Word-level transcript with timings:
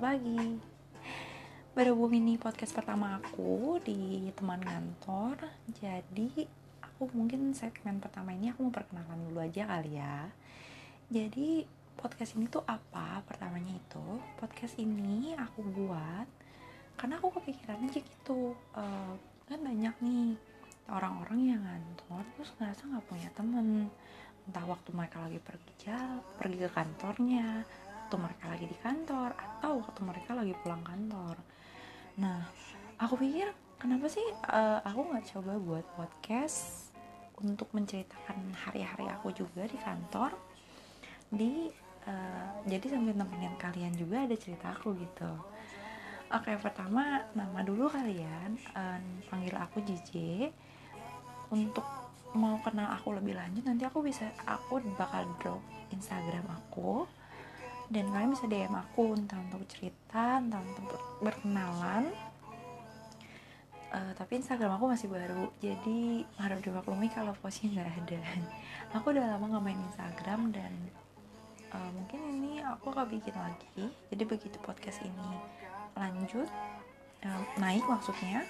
pagi. 0.00 0.56
Berhubung 1.76 2.16
ini 2.16 2.40
podcast 2.40 2.72
pertama 2.72 3.20
aku 3.20 3.76
di 3.84 4.32
teman 4.32 4.56
kantor 4.64 5.36
Jadi 5.76 6.48
aku 6.80 7.12
mungkin 7.12 7.52
segmen 7.52 8.00
pertama 8.00 8.32
ini 8.32 8.48
aku 8.48 8.64
mau 8.64 8.72
perkenalan 8.72 9.28
dulu 9.28 9.44
aja 9.44 9.68
kali 9.68 10.00
ya. 10.00 10.24
Jadi 11.12 11.68
podcast 12.00 12.32
ini 12.40 12.48
tuh 12.48 12.64
apa 12.64 13.20
pertamanya 13.28 13.76
itu? 13.76 14.06
Podcast 14.40 14.80
ini 14.80 15.36
aku 15.36 15.68
buat 15.68 16.24
karena 16.96 17.20
aku 17.20 17.36
kepikiran 17.36 17.84
aja 17.84 18.00
gitu. 18.00 18.56
Uh, 18.72 19.12
Kan 19.52 19.60
banyak 19.60 19.92
nih 20.00 20.32
orang-orang 20.88 21.40
yang 21.44 21.60
ngantor 21.60 22.24
terus 22.40 22.56
ngerasa 22.56 22.88
nggak 22.88 23.04
punya 23.04 23.28
temen. 23.36 23.92
Entah 24.48 24.64
waktu 24.64 24.96
mereka 24.96 25.28
lagi 25.28 25.44
pergi 25.44 25.72
jal 25.76 26.24
pergi 26.40 26.56
ke 26.56 26.70
kantornya 26.72 27.68
waktu 28.10 28.26
mereka 28.26 28.50
lagi 28.50 28.66
di 28.66 28.74
kantor 28.82 29.30
atau 29.38 29.86
waktu 29.86 30.00
mereka 30.02 30.34
lagi 30.34 30.50
pulang 30.66 30.82
kantor. 30.82 31.38
Nah 32.18 32.42
aku 32.98 33.14
pikir 33.22 33.46
kenapa 33.78 34.10
sih 34.10 34.26
uh, 34.50 34.82
aku 34.82 35.14
nggak 35.14 35.30
coba 35.30 35.54
buat 35.62 35.86
podcast 35.94 36.90
untuk 37.38 37.70
menceritakan 37.70 38.50
hari-hari 38.66 39.06
aku 39.14 39.30
juga 39.30 39.62
di 39.62 39.78
kantor? 39.78 40.34
Di 41.30 41.70
uh, 42.10 42.66
jadi 42.66 42.98
sambil 42.98 43.14
nemenin 43.14 43.54
kalian 43.54 43.94
juga 43.94 44.26
ada 44.26 44.34
cerita 44.34 44.74
aku 44.74 44.90
gitu. 44.98 45.30
Oke 46.34 46.50
pertama 46.58 47.22
nama 47.38 47.62
dulu 47.62 47.86
kalian 47.94 48.58
uh, 48.74 48.98
panggil 49.30 49.54
aku 49.54 49.86
JJ 49.86 50.50
untuk 51.54 51.86
mau 52.34 52.58
kenal 52.58 52.90
aku 52.90 53.14
lebih 53.14 53.38
lanjut 53.38 53.62
nanti 53.62 53.86
aku 53.86 54.02
bisa 54.02 54.34
aku 54.50 54.82
bakal 54.98 55.30
drop 55.38 55.62
Instagram 55.94 56.42
aku 56.50 57.06
dan 57.90 58.06
kalian 58.14 58.30
bisa 58.32 58.46
DM 58.46 58.74
aku 58.74 59.18
entah 59.18 59.38
untuk 59.38 59.66
cerita 59.66 60.38
entah 60.38 60.62
untuk 60.62 60.98
berkenalan. 61.20 62.10
Uh, 63.90 64.14
tapi 64.14 64.38
Instagram 64.38 64.78
aku 64.78 64.86
masih 64.86 65.10
baru 65.10 65.50
jadi 65.58 66.22
harap 66.38 66.62
dimaklumi 66.62 67.10
kalau 67.10 67.34
postnya 67.42 67.74
nggak 67.74 67.90
ada. 68.06 68.22
Aku 68.94 69.10
udah 69.10 69.34
lama 69.34 69.50
nggak 69.50 69.64
main 69.66 69.82
Instagram 69.90 70.54
dan 70.54 70.70
uh, 71.74 71.90
mungkin 71.94 72.20
ini 72.22 72.62
aku 72.62 72.90
akan 72.90 73.06
bikin 73.06 73.34
lagi 73.34 73.86
jadi 74.10 74.22
begitu 74.26 74.58
podcast 74.62 74.98
ini 75.02 75.30
lanjut 75.94 76.48
uh, 77.26 77.42
naik 77.58 77.84
maksudnya 77.86 78.42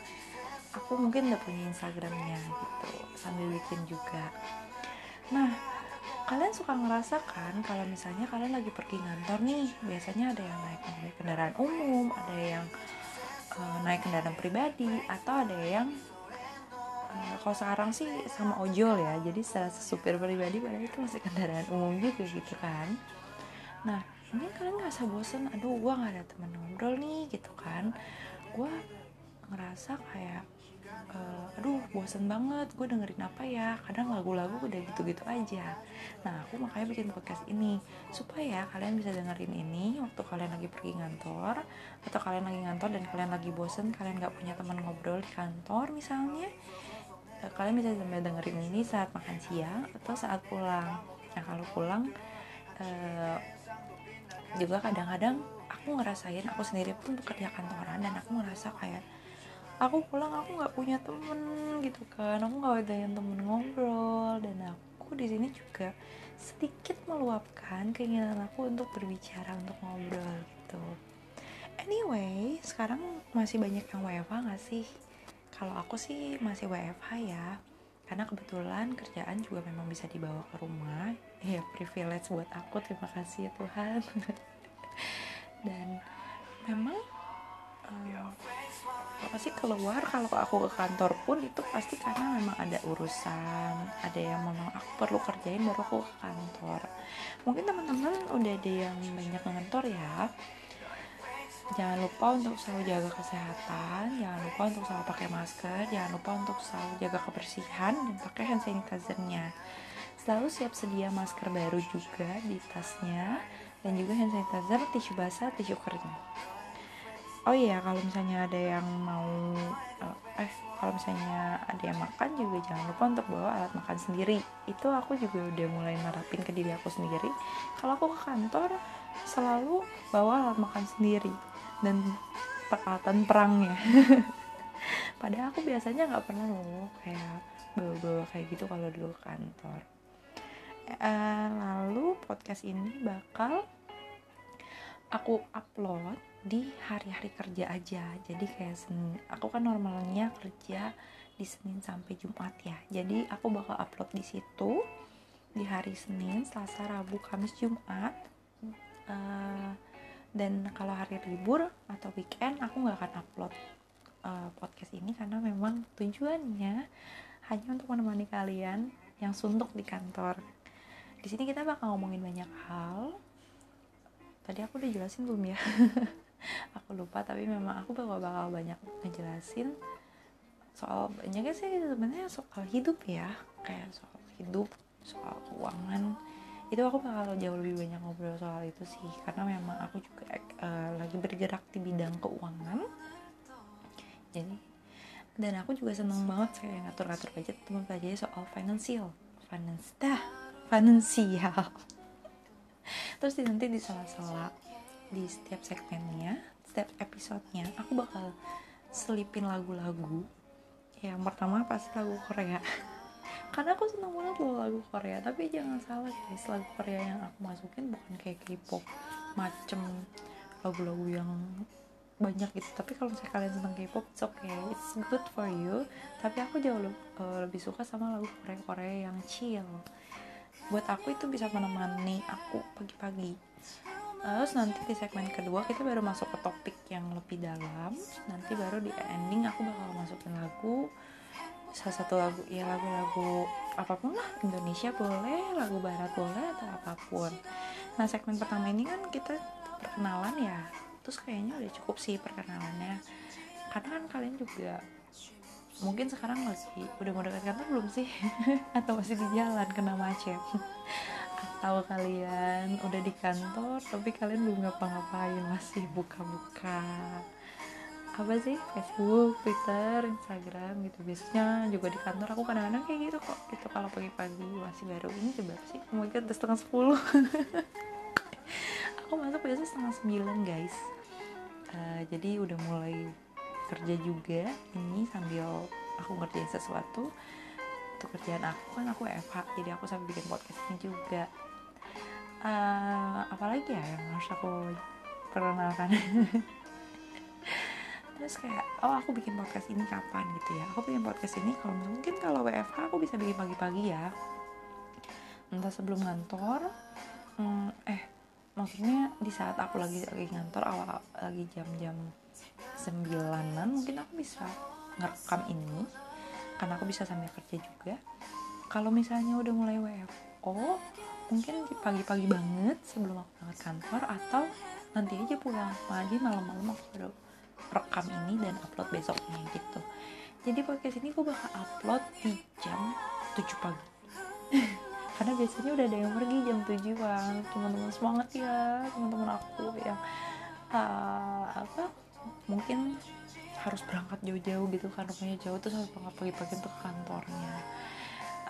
aku 0.70 0.96
mungkin 0.96 1.28
udah 1.32 1.40
punya 1.42 1.62
Instagramnya 1.74 2.38
gitu 2.38 2.90
sambil 3.18 3.50
bikin 3.50 3.80
juga. 3.90 4.30
Nah 5.34 5.50
kalian 6.30 6.54
suka 6.54 6.78
ngerasakan 6.78 7.58
kalau 7.66 7.82
misalnya 7.90 8.22
kalian 8.30 8.54
lagi 8.54 8.70
pergi 8.70 9.02
ngantor 9.02 9.42
nih 9.42 9.66
biasanya 9.82 10.30
ada 10.30 10.42
yang 10.46 10.60
naik, 10.62 10.82
kendaraan 11.18 11.54
umum 11.58 12.06
ada 12.14 12.36
yang 12.38 12.66
uh, 13.58 13.78
naik 13.82 14.06
kendaraan 14.06 14.38
pribadi 14.38 14.86
atau 15.10 15.42
ada 15.42 15.58
yang 15.58 15.90
uh, 17.10 17.34
kalau 17.42 17.50
sekarang 17.58 17.90
sih 17.90 18.06
sama 18.30 18.62
ojol 18.62 19.02
ya 19.02 19.18
jadi 19.26 19.42
salah 19.42 19.74
supir 19.74 20.22
pribadi 20.22 20.62
padahal 20.62 20.86
itu 20.86 20.98
masih 21.02 21.18
kendaraan 21.18 21.66
umum 21.66 21.98
juga 21.98 22.22
gitu 22.22 22.54
kan. 22.62 22.94
Nah 23.82 23.98
ini 24.30 24.46
kalian 24.54 24.78
ngerasa 24.78 25.10
bosen 25.10 25.50
aduh 25.50 25.82
gue 25.82 25.92
nggak 25.98 26.12
ada 26.14 26.22
teman 26.30 26.54
ngobrol 26.54 26.94
nih 26.94 27.26
gitu 27.26 27.50
kan. 27.58 27.90
Gue 28.54 28.70
ngerasa 29.50 29.98
kayak 30.14 30.46
uh, 31.10 31.56
aduh 31.58 31.82
bosen 31.90 32.30
banget 32.30 32.70
gue 32.74 32.86
dengerin 32.86 33.22
apa 33.22 33.42
ya? 33.42 33.76
Kadang 33.84 34.14
lagu-lagu 34.14 34.56
udah 34.62 34.80
gitu-gitu 34.92 35.22
aja. 35.26 35.76
Nah 36.22 36.46
aku 36.46 36.56
makanya 36.56 36.86
bikin 36.90 37.10
podcast 37.10 37.42
ini 37.50 37.82
supaya 38.14 38.66
kalian 38.70 38.96
bisa 38.96 39.10
dengerin 39.10 39.52
ini 39.52 39.98
waktu 39.98 40.22
kalian 40.22 40.50
lagi 40.54 40.68
pergi 40.70 40.96
ngantor 40.96 41.62
atau 42.06 42.18
kalian 42.22 42.44
lagi 42.46 42.60
ngantor 42.64 42.88
dan 42.94 43.04
kalian 43.10 43.30
lagi 43.30 43.50
bosen 43.52 43.92
kalian 43.92 44.16
nggak 44.18 44.34
punya 44.34 44.52
teman 44.54 44.78
ngobrol 44.80 45.18
di 45.20 45.30
kantor 45.34 45.92
misalnya 45.92 46.48
uh, 47.42 47.50
kalian 47.58 47.74
bisa 47.82 47.90
sambil 47.94 48.20
dengerin 48.22 48.58
ini 48.70 48.80
saat 48.86 49.10
makan 49.12 49.36
siang 49.42 49.82
atau 50.00 50.14
saat 50.14 50.40
pulang. 50.46 51.02
Nah 51.34 51.42
kalau 51.42 51.64
pulang 51.74 52.02
uh, 52.80 53.36
juga 54.58 54.82
kadang-kadang 54.82 55.38
aku 55.70 55.94
ngerasain 55.94 56.42
aku 56.50 56.62
sendiri 56.66 56.92
pun 56.98 57.14
bekerja 57.14 57.48
kantoran 57.54 58.02
dan 58.02 58.14
aku 58.18 58.42
ngerasa 58.42 58.74
kayak 58.76 59.02
aku 59.80 60.04
pulang 60.12 60.30
aku 60.36 60.60
nggak 60.60 60.74
punya 60.76 60.96
temen 61.00 61.40
gitu 61.80 62.04
kan. 62.12 62.38
Aku 62.44 62.54
nggak 62.60 62.84
ada 62.84 62.94
yang 62.94 63.12
temen 63.16 63.38
ngobrol. 63.40 64.36
Dan 64.44 64.56
aku 64.76 65.16
di 65.16 65.26
sini 65.26 65.48
juga 65.50 65.96
sedikit 66.36 66.96
meluapkan 67.08 67.92
keinginan 67.96 68.36
aku 68.44 68.68
untuk 68.68 68.88
berbicara 68.92 69.56
untuk 69.56 69.76
ngobrol 69.80 70.36
gitu. 70.44 70.84
Anyway 71.80 72.60
sekarang 72.60 73.00
masih 73.32 73.56
banyak 73.56 73.88
yang 73.88 74.00
WFH 74.04 74.32
nggak 74.44 74.62
sih? 74.62 74.84
Kalau 75.56 75.72
aku 75.76 75.96
sih 75.96 76.36
masih 76.44 76.68
WFH 76.68 77.08
ya. 77.24 77.56
Karena 78.04 78.26
kebetulan 78.26 78.90
kerjaan 78.98 79.38
juga 79.40 79.62
memang 79.64 79.88
bisa 79.88 80.04
dibawa 80.06 80.44
ke 80.52 80.60
rumah. 80.60 81.16
Ya 81.40 81.64
privilege 81.72 82.28
buat 82.28 82.52
aku. 82.52 82.84
Terima 82.84 83.08
kasih 83.16 83.48
ya 83.48 83.50
Tuhan. 83.56 84.04
Dan 85.64 85.88
memang 86.68 87.00
um, 87.90 88.32
pasti 89.30 89.52
keluar 89.52 90.00
kalau 90.08 90.26
aku 90.32 90.66
ke 90.66 90.70
kantor 90.74 91.12
pun 91.28 91.38
itu 91.44 91.60
pasti 91.70 91.94
karena 92.00 92.40
memang 92.40 92.56
ada 92.56 92.78
urusan 92.88 93.74
ada 94.00 94.20
yang 94.20 94.40
memang 94.42 94.72
aku 94.72 94.90
perlu 94.96 95.18
kerjain 95.20 95.60
baru 95.60 95.82
aku 95.84 95.98
ke 96.02 96.14
kantor. 96.24 96.80
Mungkin 97.44 97.62
teman-teman 97.68 98.14
udah 98.32 98.52
ada 98.56 98.72
yang 98.72 98.96
banyak 98.96 99.42
ngantor 99.44 99.84
ya. 99.86 100.32
Jangan 101.78 102.02
lupa 102.02 102.34
untuk 102.34 102.58
selalu 102.58 102.82
jaga 102.82 103.10
kesehatan 103.14 104.18
jangan 104.18 104.40
lupa 104.42 104.62
untuk 104.74 104.82
selalu 104.90 105.04
pakai 105.06 105.28
masker 105.30 105.80
jangan 105.86 106.10
lupa 106.10 106.30
untuk 106.34 106.58
selalu 106.66 106.92
jaga 106.98 107.18
kebersihan 107.22 107.94
dan 107.94 108.16
pakai 108.18 108.44
hand 108.48 108.62
sanitizernya. 108.66 109.44
Selalu 110.18 110.46
siap 110.50 110.72
sedia 110.74 111.08
masker 111.14 111.46
baru 111.46 111.78
juga 111.94 112.30
di 112.42 112.58
tasnya 112.74 113.38
dan 113.86 113.92
juga 113.94 114.18
hand 114.18 114.34
sanitizer 114.34 114.80
tisu 114.90 115.12
basah 115.14 115.48
tisu 115.54 115.78
kering 115.78 116.10
oh 117.48 117.56
iya 117.56 117.80
kalau 117.80 118.00
misalnya 118.04 118.44
ada 118.44 118.60
yang 118.60 118.86
mau 119.00 119.28
eh, 120.04 120.44
eh 120.44 120.52
kalau 120.80 120.96
misalnya 120.96 121.60
ada 121.68 121.84
yang 121.84 121.98
makan 122.00 122.28
juga 122.40 122.56
jangan 122.64 122.84
lupa 122.88 123.04
untuk 123.12 123.26
bawa 123.28 123.48
alat 123.52 123.72
makan 123.76 123.98
sendiri. 124.00 124.38
Itu 124.64 124.88
aku 124.88 125.12
juga 125.20 125.44
udah 125.52 125.66
mulai 125.68 125.94
nerapin 126.00 126.40
ke 126.40 126.52
diri 126.56 126.72
aku 126.72 126.88
sendiri. 126.88 127.28
Kalau 127.76 128.00
aku 128.00 128.16
ke 128.16 128.18
kantor 128.24 128.70
selalu 129.28 129.84
bawa 130.08 130.32
alat 130.48 130.58
makan 130.60 130.84
sendiri 130.96 131.32
dan 131.84 132.00
peralatan 132.72 133.28
perangnya. 133.28 133.76
Padahal 135.20 135.52
aku 135.52 135.60
biasanya 135.60 136.08
nggak 136.08 136.24
pernah 136.24 136.48
loh 136.48 136.88
kayak 137.04 137.44
bawa-bawa 137.76 138.24
kayak 138.32 138.46
gitu 138.48 138.64
kalau 138.64 138.88
dulu 138.88 139.12
ke 139.20 139.22
kantor. 139.28 139.80
Uh, 140.90 141.48
lalu 141.54 142.18
podcast 142.24 142.66
ini 142.66 143.04
bakal 143.04 143.62
aku 145.12 145.38
upload 145.54 146.18
di 146.40 146.72
hari-hari 146.88 147.28
kerja 147.36 147.68
aja. 147.68 148.04
Jadi 148.24 148.44
kayak 148.48 148.76
Senin 148.80 149.20
aku 149.28 149.52
kan 149.52 149.60
normalnya 149.64 150.32
kerja 150.40 150.96
di 151.36 151.44
Senin 151.44 151.84
sampai 151.84 152.16
Jumat 152.16 152.56
ya. 152.64 152.76
Jadi 152.88 153.28
aku 153.28 153.52
bakal 153.52 153.76
upload 153.76 154.08
di 154.16 154.24
situ 154.24 154.80
di 155.52 155.64
hari 155.66 155.92
Senin 155.92 156.48
Selasa 156.48 156.88
Rabu 156.88 157.20
Kamis 157.20 157.52
Jumat. 157.60 158.16
Uh, 159.10 159.74
dan 160.30 160.70
kalau 160.78 160.94
hari 160.94 161.18
libur 161.26 161.66
atau 161.90 162.08
weekend 162.14 162.62
aku 162.62 162.86
nggak 162.86 163.02
akan 163.02 163.12
upload 163.18 163.52
uh, 164.22 164.48
podcast 164.54 164.94
ini 164.94 165.10
karena 165.18 165.42
memang 165.42 165.82
tujuannya 165.98 166.86
hanya 167.50 167.66
untuk 167.66 167.90
menemani 167.90 168.30
kalian 168.30 168.94
yang 169.18 169.34
suntuk 169.34 169.68
di 169.74 169.82
kantor. 169.84 170.38
Di 171.20 171.28
sini 171.28 171.44
kita 171.44 171.66
bakal 171.66 171.92
ngomongin 171.92 172.22
banyak 172.22 172.50
hal. 172.70 173.18
Tadi 174.46 174.64
aku 174.64 174.80
udah 174.80 174.88
jelasin 174.88 175.28
belum 175.28 175.52
ya 175.52 175.58
aku 176.76 176.96
lupa 176.96 177.22
tapi 177.22 177.44
memang 177.44 177.84
aku 177.84 177.92
bakal 177.92 178.18
bakal 178.18 178.46
banyak 178.48 178.78
ngejelasin 179.04 179.76
soal 180.72 181.12
banyaknya 181.20 181.52
sih 181.52 181.68
sebenarnya 181.68 182.26
soal 182.32 182.62
hidup 182.72 182.96
ya. 183.04 183.28
Kayak 183.66 183.92
soal 183.92 184.16
hidup 184.40 184.68
soal 185.04 185.36
keuangan. 185.52 186.16
Itu 186.72 186.80
aku 186.86 187.02
bakal 187.02 187.36
jauh 187.36 187.58
lebih 187.58 187.84
banyak 187.84 188.00
ngobrol 188.00 188.36
soal 188.40 188.64
itu 188.64 188.84
sih. 188.88 189.10
Karena 189.26 189.44
memang 189.44 189.76
aku 189.84 190.00
juga 190.00 190.40
uh, 190.64 190.96
lagi 190.96 191.16
bergerak 191.20 191.60
di 191.74 191.78
bidang 191.84 192.16
keuangan. 192.22 192.80
Jadi 194.32 194.56
dan 195.40 195.56
aku 195.56 195.72
juga 195.72 195.96
seneng 195.96 196.28
banget 196.28 196.64
kayak 196.64 196.88
ngatur-ngatur 196.88 197.28
budget. 197.36 197.56
Teman 197.68 197.84
pelajari 197.84 198.16
soal 198.16 198.42
financial. 198.56 199.12
Finance 199.50 199.92
dah. 200.00 200.20
Finansial 200.70 201.66
terus 203.20 203.36
nanti 203.42 203.68
di 203.68 203.80
sela-sela 203.80 204.48
di 205.10 205.26
setiap 205.26 205.60
segmennya 205.66 206.38
setiap 206.70 206.86
episodenya 207.02 207.66
aku 207.74 207.98
bakal 207.98 208.30
selipin 208.94 209.42
lagu-lagu. 209.42 210.22
Yang 211.02 211.20
pertama 211.26 211.66
pasti 211.66 211.90
lagu 211.98 212.14
Korea. 212.30 212.62
Karena 213.54 213.74
aku 213.74 213.90
senang 213.90 214.14
banget 214.14 214.38
loh 214.38 214.54
lagu 214.62 214.80
Korea 214.94 215.18
tapi 215.18 215.50
jangan 215.50 215.82
salah 215.82 216.14
guys 216.14 216.46
lagu 216.46 216.66
Korea 216.78 217.02
yang 217.02 217.20
aku 217.26 217.38
masukin 217.42 217.90
bukan 217.90 218.14
kayak 218.22 218.38
K-pop 218.46 218.82
macem 219.34 219.82
lagu-lagu 220.62 221.06
yang 221.10 221.30
banyak 222.22 222.46
gitu. 222.54 222.70
Tapi 222.78 222.94
kalau 222.94 223.10
misalnya 223.10 223.32
kalian 223.34 223.52
seneng 223.58 223.74
K-pop 223.74 224.06
it's 224.14 224.22
okay 224.22 224.54
it's 224.70 224.94
good 225.10 225.24
for 225.34 225.50
you. 225.50 225.82
Tapi 226.22 226.38
aku 226.38 226.62
jauh 226.62 226.78
lebih, 226.78 227.02
uh, 227.18 227.42
lebih 227.50 227.58
suka 227.58 227.82
sama 227.82 228.14
lagu 228.14 228.30
Korea 228.46 228.62
Korea 228.62 228.96
yang 229.10 229.18
chill. 229.26 229.66
Buat 230.70 230.86
aku 230.86 231.18
itu 231.18 231.26
bisa 231.26 231.50
menemani 231.50 232.22
aku 232.30 232.62
pagi-pagi 232.78 233.34
terus 234.20 234.52
nanti 234.52 234.76
di 234.84 234.92
segmen 234.92 235.32
kedua 235.32 235.64
kita 235.64 235.80
baru 235.80 236.04
masuk 236.04 236.28
ke 236.36 236.38
topik 236.44 236.76
yang 236.92 237.08
lebih 237.16 237.40
dalam. 237.40 237.96
Nanti 238.28 238.52
baru 238.52 238.80
di 238.84 238.92
ending 238.92 239.48
aku 239.48 239.64
bakal 239.64 239.88
masukin 239.96 240.32
lagu. 240.36 240.88
Salah 241.70 241.94
satu 241.94 242.14
lagu 242.18 242.42
ya 242.50 242.66
lagu-lagu 242.66 243.46
apa 243.78 243.94
pun 243.94 244.12
lah 244.12 244.26
Indonesia 244.42 244.90
boleh 244.90 245.54
lagu 245.54 245.78
Barat 245.78 246.10
boleh 246.12 246.46
atau 246.58 246.68
apa 246.68 246.92
pun. 247.08 247.32
Nah 247.96 248.04
segmen 248.10 248.36
pertama 248.36 248.68
ini 248.68 248.84
kan 248.84 249.00
kita 249.08 249.38
perkenalan 249.80 250.36
ya. 250.40 250.58
Terus 251.00 251.16
kayaknya 251.24 251.56
udah 251.56 251.70
cukup 251.80 251.96
sih 251.96 252.20
perkenalannya. 252.20 253.00
Karena 253.70 253.88
kan 253.96 254.04
kalian 254.10 254.34
juga 254.36 254.82
mungkin 255.80 256.12
sekarang 256.12 256.44
lagi 256.44 256.84
udah 257.00 257.12
mau 257.16 257.24
dekat 257.24 257.42
kantor 257.46 257.66
belum 257.72 257.86
sih? 257.88 258.08
Atau 258.76 259.00
masih 259.00 259.16
di 259.16 259.28
jalan 259.32 259.68
kena 259.72 259.94
macet 259.96 260.40
atau 261.60 261.84
kalian 261.84 262.80
udah 262.80 263.00
di 263.04 263.12
kantor 263.20 263.84
tapi 263.84 264.16
kalian 264.16 264.48
belum 264.48 264.64
ngapa-ngapain 264.64 265.44
masih 265.52 265.84
buka-buka. 265.92 266.80
Apa 268.16 268.32
sih? 268.40 268.56
Facebook, 268.72 269.36
Twitter, 269.44 270.08
Instagram 270.08 270.80
gitu. 270.88 270.98
Biasanya 271.04 271.68
juga 271.68 271.92
di 271.92 272.00
kantor 272.00 272.32
aku 272.32 272.42
kadang-kadang 272.48 272.84
kayak 272.88 273.00
gitu 273.12 273.18
kok. 273.20 273.38
Gitu 273.52 273.66
kalau 273.68 273.92
pagi-pagi 273.92 274.40
masih 274.40 274.84
baru. 274.88 275.08
Ini 275.12 275.30
coba 275.36 275.54
sih? 275.68 275.80
Mungkin 275.92 276.20
udah 276.24 276.36
setengah 276.36 276.58
sepuluh. 276.58 276.98
Aku 279.04 279.20
masuk 279.20 279.44
biasa 279.44 279.62
setengah 279.68 279.94
sembilan 280.00 280.38
guys. 280.48 280.76
Uh, 281.76 282.02
jadi 282.08 282.40
udah 282.40 282.58
mulai 282.72 283.04
kerja 283.68 283.94
juga 284.00 284.48
ini 284.74 285.04
sambil 285.12 285.68
aku 286.00 286.16
ngerjain 286.16 286.48
sesuatu. 286.48 287.12
Untuk 288.00 288.16
kerjaan 288.16 288.48
aku 288.48 288.80
kan 288.80 288.86
aku 288.96 289.04
FH 289.04 289.60
jadi 289.60 289.76
aku 289.76 289.84
sambil 289.84 290.08
bikin 290.08 290.24
podcast 290.24 290.56
ini 290.72 290.88
juga 290.88 291.28
uh, 292.44 293.20
apalagi 293.28 293.72
ya 293.72 293.82
yang 293.82 294.04
harus 294.16 294.28
aku 294.32 294.50
perkenalkan? 295.32 295.90
Terus 298.20 298.36
kayak 298.36 298.64
oh 298.84 299.00
aku 299.00 299.16
bikin 299.16 299.32
podcast 299.40 299.72
ini 299.72 299.80
kapan 299.88 300.28
gitu 300.40 300.60
ya? 300.60 300.64
Aku 300.72 300.84
bikin 300.84 301.00
podcast 301.00 301.40
ini 301.40 301.56
kalau 301.60 301.76
mungkin 301.80 302.14
kalau 302.20 302.44
WFH 302.44 302.92
aku 302.92 303.00
bisa 303.00 303.16
bikin 303.16 303.36
pagi-pagi 303.36 303.82
ya. 303.88 304.12
Entah 305.48 305.72
sebelum 305.72 306.04
ngantor 306.04 306.68
hmm, 307.40 307.72
eh 307.88 308.02
maksudnya 308.52 309.08
di 309.16 309.32
saat 309.32 309.56
aku 309.56 309.80
lagi 309.80 310.04
lagi 310.04 310.28
ngantor 310.36 310.62
awal 310.68 311.00
lagi 311.16 311.48
jam-jam 311.56 311.96
sembilanan 312.76 313.72
mungkin 313.72 314.04
aku 314.04 314.20
bisa 314.20 314.44
ngerekam 315.00 315.40
ini. 315.48 315.88
Karena 316.60 316.76
aku 316.76 316.84
bisa 316.84 317.08
sambil 317.08 317.32
kerja 317.32 317.56
juga. 317.56 317.96
Kalau 318.68 318.92
misalnya 318.92 319.40
udah 319.40 319.54
mulai 319.56 319.80
WFO 319.80 320.76
mungkin 321.30 321.62
pagi-pagi 321.78 322.26
banget 322.26 322.78
sebelum 322.82 323.22
aku 323.22 323.30
berangkat 323.38 323.58
kantor 323.62 324.02
atau 324.02 324.42
nanti 324.98 325.14
aja 325.14 325.38
pulang. 325.38 325.70
Pagi 325.86 326.18
malam-malam 326.18 326.74
aku 326.74 326.82
baru 326.94 327.10
rekam 327.70 328.06
ini 328.10 328.34
dan 328.42 328.58
upload 328.66 328.90
besoknya 328.90 329.38
gitu. 329.54 329.80
Jadi 330.42 330.60
podcast 330.66 330.96
ini 330.98 331.14
aku 331.14 331.22
bakal 331.22 331.50
upload 331.54 332.02
di 332.26 332.34
jam 332.58 332.98
7 333.38 333.62
pagi. 333.62 333.86
Karena 335.16 335.32
biasanya 335.36 335.70
udah 335.76 335.86
ada 335.86 335.98
yang 336.02 336.12
pergi 336.18 336.36
jam 336.42 336.58
tujuan. 336.66 337.32
Teman-teman 337.54 337.90
semangat 337.94 338.28
ya 338.34 338.82
teman-teman 338.90 339.30
aku 339.38 339.64
yang 339.86 339.98
uh, 340.74 341.46
apa 341.54 341.84
mungkin 342.50 342.98
harus 343.60 343.84
berangkat 343.86 344.18
jauh-jauh 344.24 344.66
gitu 344.72 344.88
kan 344.96 345.04
rumahnya 345.04 345.36
jauh 345.44 345.60
terus 345.62 345.78
harus 345.78 345.92
pagi-pagi 345.94 346.58
untuk 346.58 346.74
kantornya. 346.82 347.54